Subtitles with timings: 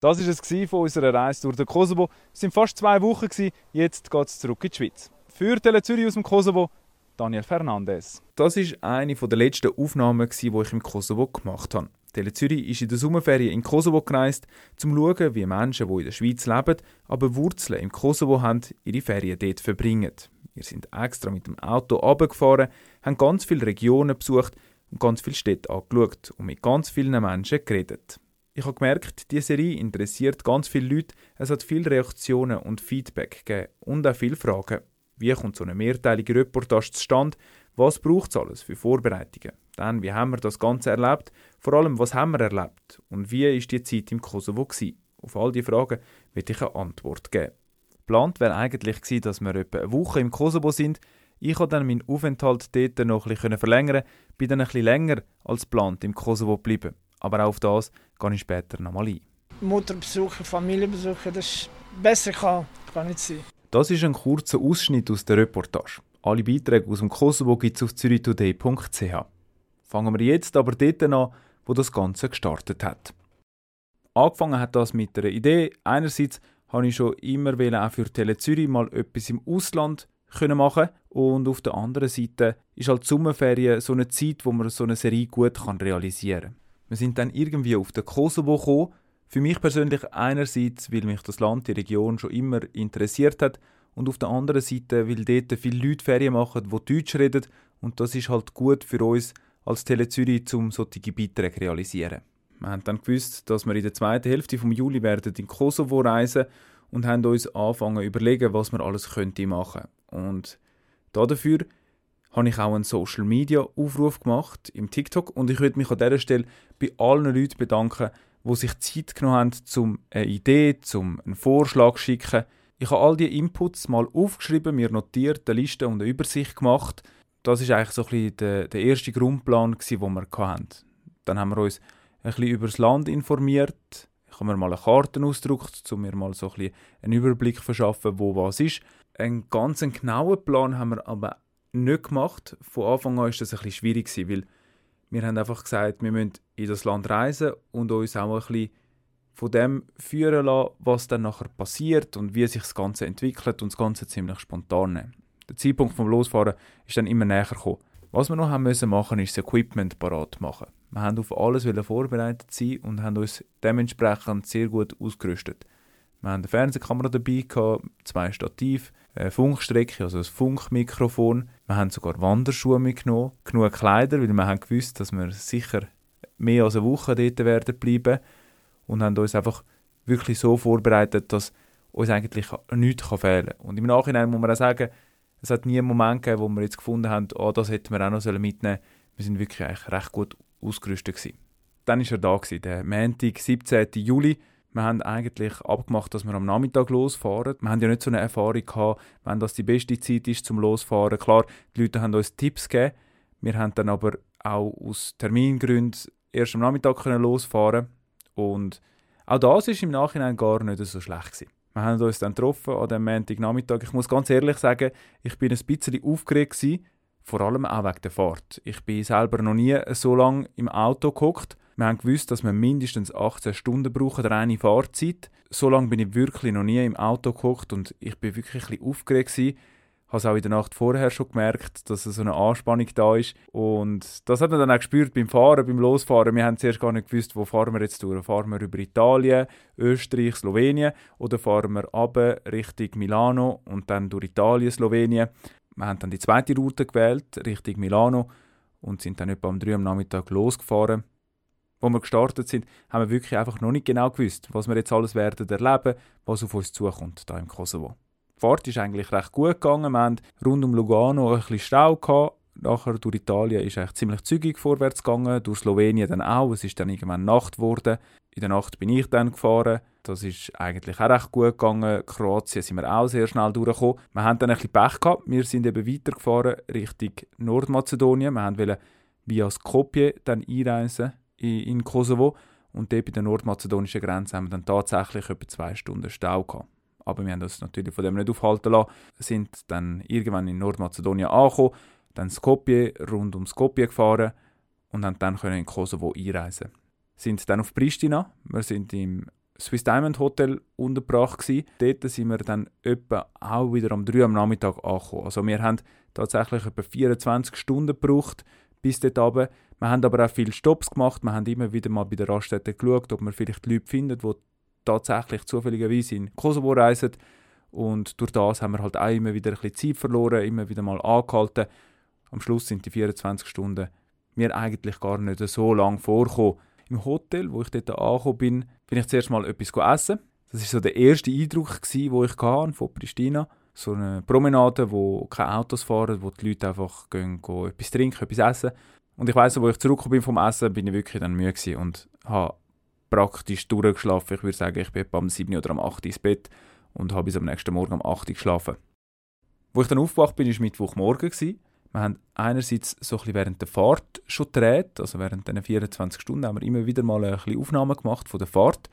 [0.00, 2.08] Das war es von unserer Reise durch den Kosovo.
[2.32, 3.26] Es waren fast zwei Wochen,
[3.72, 5.10] jetzt geht es zurück in die Schweiz.
[5.26, 6.70] Für Tele Zürich aus dem Kosovo,
[7.16, 8.22] Daniel Fernandes.
[8.36, 11.88] Das ist eine der letzten Aufnahmen, die ich im Kosovo gemacht habe.
[12.12, 14.46] Tele Zürich ist in der Sommerferien in Kosovo gereist,
[14.84, 16.76] um zu schauen, wie Menschen, die in der Schweiz leben,
[17.08, 20.12] aber Wurzeln im Kosovo haben, ihre Ferien dort verbringen.
[20.54, 22.68] Wir sind extra mit dem Auto runtergefahren,
[23.02, 24.54] haben ganz viele Regionen besucht
[24.92, 28.20] und ganz viele Städte angeschaut und mit ganz vielen Menschen geredet.
[28.58, 31.14] Ich habe gemerkt, diese Serie interessiert ganz viele Leute.
[31.36, 34.80] Es hat viele Reaktionen und Feedback gegeben und auch viele Fragen.
[35.16, 37.38] Wie kommt so eine mehrteilige Reportage zustande?
[37.76, 39.56] Was braucht es alles für Vorbereitungen?
[39.76, 41.30] Dann, wie haben wir das Ganze erlebt?
[41.60, 43.00] Vor allem, was haben wir erlebt?
[43.10, 44.98] Und wie ist die Zeit im Kosovo gewesen?
[45.22, 46.00] Auf all diese Fragen
[46.34, 47.52] wird ich eine Antwort geben.
[47.98, 50.98] Geplant wäre eigentlich gewesen, dass wir etwa eine Woche im Kosovo sind.
[51.38, 54.02] Ich konnte dann meinen Aufenthalt dort noch ein bisschen verlängern,
[54.36, 56.96] bin dann ein bisschen länger als geplant im Kosovo geblieben.
[57.20, 59.20] Aber auch auf das gehe ich später nochmal ein.
[59.60, 61.70] Mutter besuchen, Familie besuchen, das ist
[62.02, 63.40] besser kann, kann nicht sein.
[63.70, 66.00] Das ist ein kurzer Ausschnitt aus der Reportage.
[66.22, 69.24] Alle Beiträge aus dem Kosovo gibt es auf zürichtoday.ch.
[69.84, 71.32] Fangen wir jetzt aber dort an,
[71.66, 73.14] wo das Ganze gestartet hat.
[74.14, 75.70] Angefangen hat das mit einer Idee.
[75.84, 80.88] Einerseits habe ich schon immer auch für Tele Zürich mal etwas im Ausland können machen
[81.08, 84.84] und auf der anderen Seite ist halt die Sommerferien so eine Zeit, wo man so
[84.84, 86.56] eine Serie gut kann realisieren kann.
[86.88, 88.92] Wir sind dann irgendwie auf den Kosovo gekommen.
[89.26, 93.60] Für mich persönlich einerseits, weil mich das Land, die Region schon immer interessiert hat
[93.94, 97.46] und auf der anderen Seite, weil dort viele Leute Ferien machen, die Deutsch reden
[97.80, 102.22] und das ist halt gut für uns als Tele Zürich, um solche Beiträge realisieren.
[102.60, 106.00] Wir haben dann gewusst, dass wir in der zweiten Hälfte vom Juli werden in Kosovo
[106.00, 106.46] reisen
[106.90, 109.82] und haben uns angefangen zu überlegen, was wir alles könnte machen.
[110.06, 110.58] Und
[111.12, 111.58] dafür
[112.38, 115.98] habe ich auch einen Social Media Aufruf gemacht im TikTok und ich würde mich an
[115.98, 116.44] dieser Stelle
[116.78, 118.10] bei allen Leuten bedanken,
[118.44, 122.44] die sich Zeit genommen haben, um eine Idee, um einen Vorschlag zu schicken.
[122.78, 127.02] Ich habe all diese Inputs mal aufgeschrieben, mir notiert, eine Liste und eine Übersicht gemacht.
[127.42, 130.68] Das ist eigentlich so ein bisschen der, der erste Grundplan, den wir hatten.
[131.24, 131.80] Dann haben wir uns
[132.22, 134.08] ein bisschen über das Land informiert.
[134.28, 137.56] Ich habe mir mal eine Karte ausgedruckt, um mir mal so ein bisschen einen Überblick
[137.56, 138.80] zu verschaffen, wo was ist.
[139.18, 141.38] Einen ganz genauen Plan haben wir aber
[141.72, 142.56] nicht gemacht.
[142.60, 144.44] Von Anfang an war das ein bisschen schwierig, weil
[145.10, 148.70] wir haben einfach gesagt, wir müssen in das Land reisen und uns auch ein bisschen
[149.32, 153.72] von dem führen lassen, was dann nachher passiert und wie sich das Ganze entwickelt und
[153.72, 155.14] das Ganze ziemlich spontan nehmen.
[155.48, 156.54] Der Zeitpunkt vom Losfahren
[156.86, 157.78] ist dann immer näher gekommen.
[158.10, 160.66] Was wir noch haben müssen machen, ist das Equipment parat machen.
[160.90, 165.66] Wir haben auf alles vorbereitet sein und haben uns dementsprechend sehr gut ausgerüstet.
[166.20, 171.48] Wir haben eine Fernsehkamera dabei, gehabt, zwei Stativ, eine Funkstrecke, also ein Funkmikrofon.
[171.66, 175.82] Wir haben sogar Wanderschuhe mitgenommen, genug Kleider, weil wir haben gewusst, dass wir sicher
[176.38, 178.18] mehr als eine Woche dort werden bleiben
[178.86, 179.62] und haben uns einfach
[180.06, 181.52] wirklich so vorbereitet, dass
[181.92, 183.66] uns eigentlich nichts fehlen kann.
[183.66, 184.88] Und im Nachhinein muss man auch sagen,
[185.40, 188.04] es hat nie einen Moment gegeben, wo wir jetzt gefunden haben, oh, das hätten wir
[188.04, 188.78] auch noch mitnehmen sollen.
[189.16, 191.38] Wir sind wirklich eigentlich recht gut ausgerüstet gewesen.
[191.84, 193.86] Dann war er da, gewesen, der Montag, 17.
[193.94, 194.38] Juli.
[194.78, 197.56] Wir haben eigentlich abgemacht, dass wir am Nachmittag losfahren.
[197.60, 200.60] Wir haben ja nicht so eine Erfahrung gehabt, wenn das die beste Zeit ist zum
[200.60, 201.18] Losfahren.
[201.18, 202.94] Klar, die Leute haben uns Tipps gegeben.
[203.40, 206.00] Wir haben dann aber auch aus Termingründen
[206.30, 207.88] erst am Nachmittag können losfahren
[208.36, 208.80] und
[209.26, 211.52] auch das ist im Nachhinein gar nicht so schlecht gewesen.
[211.74, 213.80] Wir haben uns dann getroffen an dem Montagnachmittag.
[213.82, 214.92] Ich muss ganz ehrlich sagen,
[215.24, 216.86] ich bin ein bisschen aufgeregt gewesen,
[217.24, 218.62] vor allem auch wegen der Fahrt.
[218.62, 221.56] Ich bin selber noch nie so lange im Auto geguckt.
[221.78, 225.30] Wir haben gewusst, dass wir mindestens 18 Stunden brauchen, reine Fahrzeit.
[225.48, 228.82] So lange bin ich wirklich noch nie im Auto geguckt und ich bin wirklich ein
[228.82, 229.56] aufgeregt gewesen
[230.08, 233.36] habe es auch in der Nacht vorher schon gemerkt, dass so eine Anspannung da ist.
[233.52, 236.34] Und das hat man dann auch gespürt beim Fahren, beim Losfahren.
[236.34, 238.24] Wir haben zuerst gar nicht gewusst, wo fahren wir jetzt durch.
[238.24, 239.46] Fahren wir über Italien,
[239.76, 242.16] Österreich, Slowenien oder fahren wir ab
[242.50, 245.28] Richtung Milano und dann durch Italien, Slowenien.
[245.76, 248.30] Wir haben dann die zweite Route gewählt, Richtung Milano
[248.80, 251.04] und sind dann etwa um drei am Nachmittag losgefahren.
[251.80, 254.92] Wo wir gestartet sind, haben wir wirklich einfach noch nicht genau gewusst, was wir jetzt
[254.92, 255.94] alles werden erleben,
[256.26, 257.94] was auf uns zukommt, da im Kosovo.
[258.36, 259.92] Die Fahrt ist eigentlich recht gut gegangen.
[259.92, 261.96] Wir hatten rund um Lugano ein bisschen Stau.
[261.96, 262.36] Gehabt.
[262.60, 266.52] Nachher durch Italien ist eigentlich ziemlich zügig vorwärts gegangen, durch Slowenien dann auch.
[266.52, 267.98] Es ist dann irgendwann Nacht geworden.
[268.34, 269.80] In der Nacht bin ich dann gefahren.
[270.04, 272.04] Das ist eigentlich auch recht gut gegangen.
[272.06, 273.98] Kroatien sind wir auch sehr schnell durchgekommen.
[274.12, 275.22] Wir haben dann ein bisschen Pech gehabt.
[275.26, 278.34] Wir sind eben weitergefahren Richtung Nordmazedonien.
[278.34, 278.76] Wir wollten
[279.26, 282.36] via Skopje dann einreisen in Kosovo.
[282.72, 286.68] Und dort bei der nordmazedonischen Grenze haben wir dann tatsächlich etwa zwei Stunden Stau gehabt
[287.08, 291.28] aber wir haben uns natürlich von dem nicht aufhalten lassen, sind dann irgendwann in Nordmazedonien
[291.28, 291.70] angekommen,
[292.14, 294.32] dann Skopje, rund um Skopje gefahren
[294.90, 296.68] und haben dann können in Kosovo einreisen.
[297.16, 299.26] Sind dann auf Pristina, wir sind im
[299.60, 301.50] Swiss Diamond Hotel untergebracht.
[301.78, 305.24] Dort sind wir dann etwa auch wieder am 3 am Nachmittag angekommen.
[305.24, 305.78] Also wir haben
[306.14, 308.44] tatsächlich etwa 24 Stunden gebraucht
[308.82, 309.50] bis dort runter.
[309.80, 311.22] Wir haben aber auch viele Stops gemacht.
[311.22, 314.32] Wir haben immer wieder mal bei der Raststätte geschaut, ob wir vielleicht Leute finden, die
[314.84, 317.12] tatsächlich zufälligerweise in Kosovo reisen.
[317.70, 320.82] Und durch das haben wir halt auch immer wieder ein bisschen Zeit verloren, immer wieder
[320.82, 321.66] mal angehalten.
[322.30, 323.88] Am Schluss sind die 24 Stunden
[324.38, 326.54] mir eigentlich gar nicht so lang vorgekommen.
[326.88, 330.20] Im Hotel, wo ich dort angekommen bin, bin ich zuerst mal etwas essen.
[330.50, 333.48] Das war so der erste Eindruck, den ich hatte von Pristina.
[333.74, 338.24] So eine Promenade, wo keine Autos fahren, wo die Leute einfach gehen, gehen etwas trinken,
[338.24, 338.70] etwas essen.
[339.18, 342.08] Und ich weiss, wo ich zurückgekommen bin vom Essen, bin ich wirklich dann müde und
[342.24, 342.54] habe
[343.10, 344.36] praktisch durchgeschlafen.
[344.36, 346.48] Ich würde sagen, ich bin etwa am 7 oder am 8 ins Bett
[346.94, 348.76] und habe bis am nächsten Morgen um 8 Uhr geschlafen.
[349.72, 351.32] Wo ich dann aufgewacht bin, war Mittwochmorgen.
[351.40, 356.22] Wir haben einerseits so ein bisschen während der Fahrt schon gedreht, also während diesen 24
[356.22, 358.88] Stunden haben wir immer wieder mal ein bisschen Aufnahmen gemacht von der Fahrt.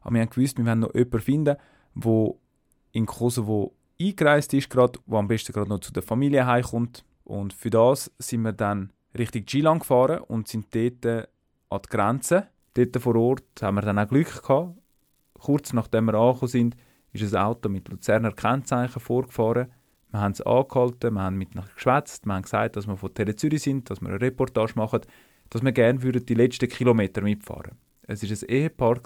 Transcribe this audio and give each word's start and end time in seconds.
Aber 0.00 0.14
wir 0.14 0.22
haben 0.22 0.30
gewusst, 0.30 0.58
wir 0.58 0.64
wollen 0.64 0.80
noch 0.80 0.94
jemanden 0.94 1.20
finden, 1.20 1.56
der 1.94 2.34
in 2.90 3.06
Kosovo 3.06 3.76
eingereist 4.00 4.52
ist, 4.54 4.70
grad, 4.70 4.98
wo 5.06 5.18
am 5.18 5.28
besten 5.28 5.52
gerade 5.52 5.68
noch 5.68 5.80
zu 5.80 5.92
der 5.92 6.02
Familie 6.02 6.46
heimkommt. 6.46 7.04
Und 7.22 7.52
für 7.52 7.70
das 7.70 8.10
sind 8.18 8.42
wir 8.42 8.52
dann 8.52 8.92
Richtung 9.16 9.44
Gilan 9.44 9.78
gefahren 9.78 10.20
und 10.20 10.48
sind 10.48 10.74
dort 10.74 11.28
an 11.70 11.80
die 11.84 11.88
Grenze. 11.88 12.48
Dort 12.74 12.96
vor 13.02 13.16
Ort 13.16 13.62
haben 13.62 13.76
wir 13.76 13.82
dann 13.82 13.98
auch 13.98 14.08
Glück 14.08 14.42
gehabt. 14.42 14.78
Kurz 15.34 15.72
nachdem 15.72 16.06
wir 16.06 16.14
angekommen 16.14 16.48
sind, 16.48 16.76
ist 17.12 17.34
ein 17.34 17.40
Auto 17.40 17.68
mit 17.68 17.88
Luzerner 17.88 18.32
Kennzeichen 18.32 19.00
vorgefahren. 19.00 19.68
Wir 20.10 20.20
haben 20.20 20.32
es 20.32 20.40
angehalten, 20.40 21.14
wir 21.14 21.22
haben 21.22 21.36
mit 21.36 21.54
ihnen 21.54 21.64
geschwätzt, 21.74 22.26
wir 22.26 22.34
haben 22.34 22.42
gesagt, 22.42 22.76
dass 22.76 22.86
wir 22.86 22.96
von 22.96 23.12
Tele 23.12 23.36
Zürich 23.36 23.62
sind, 23.62 23.90
dass 23.90 24.00
wir 24.00 24.08
eine 24.08 24.20
Reportage 24.20 24.72
machen, 24.74 25.00
dass 25.50 25.62
wir 25.62 25.72
gerne 25.72 25.98
die 25.98 26.34
letzten 26.34 26.68
Kilometer 26.68 27.20
mitfahren 27.20 27.76
Es 28.02 28.22
war 28.22 28.30
ein 28.30 28.48
Ehepaar 28.48 29.00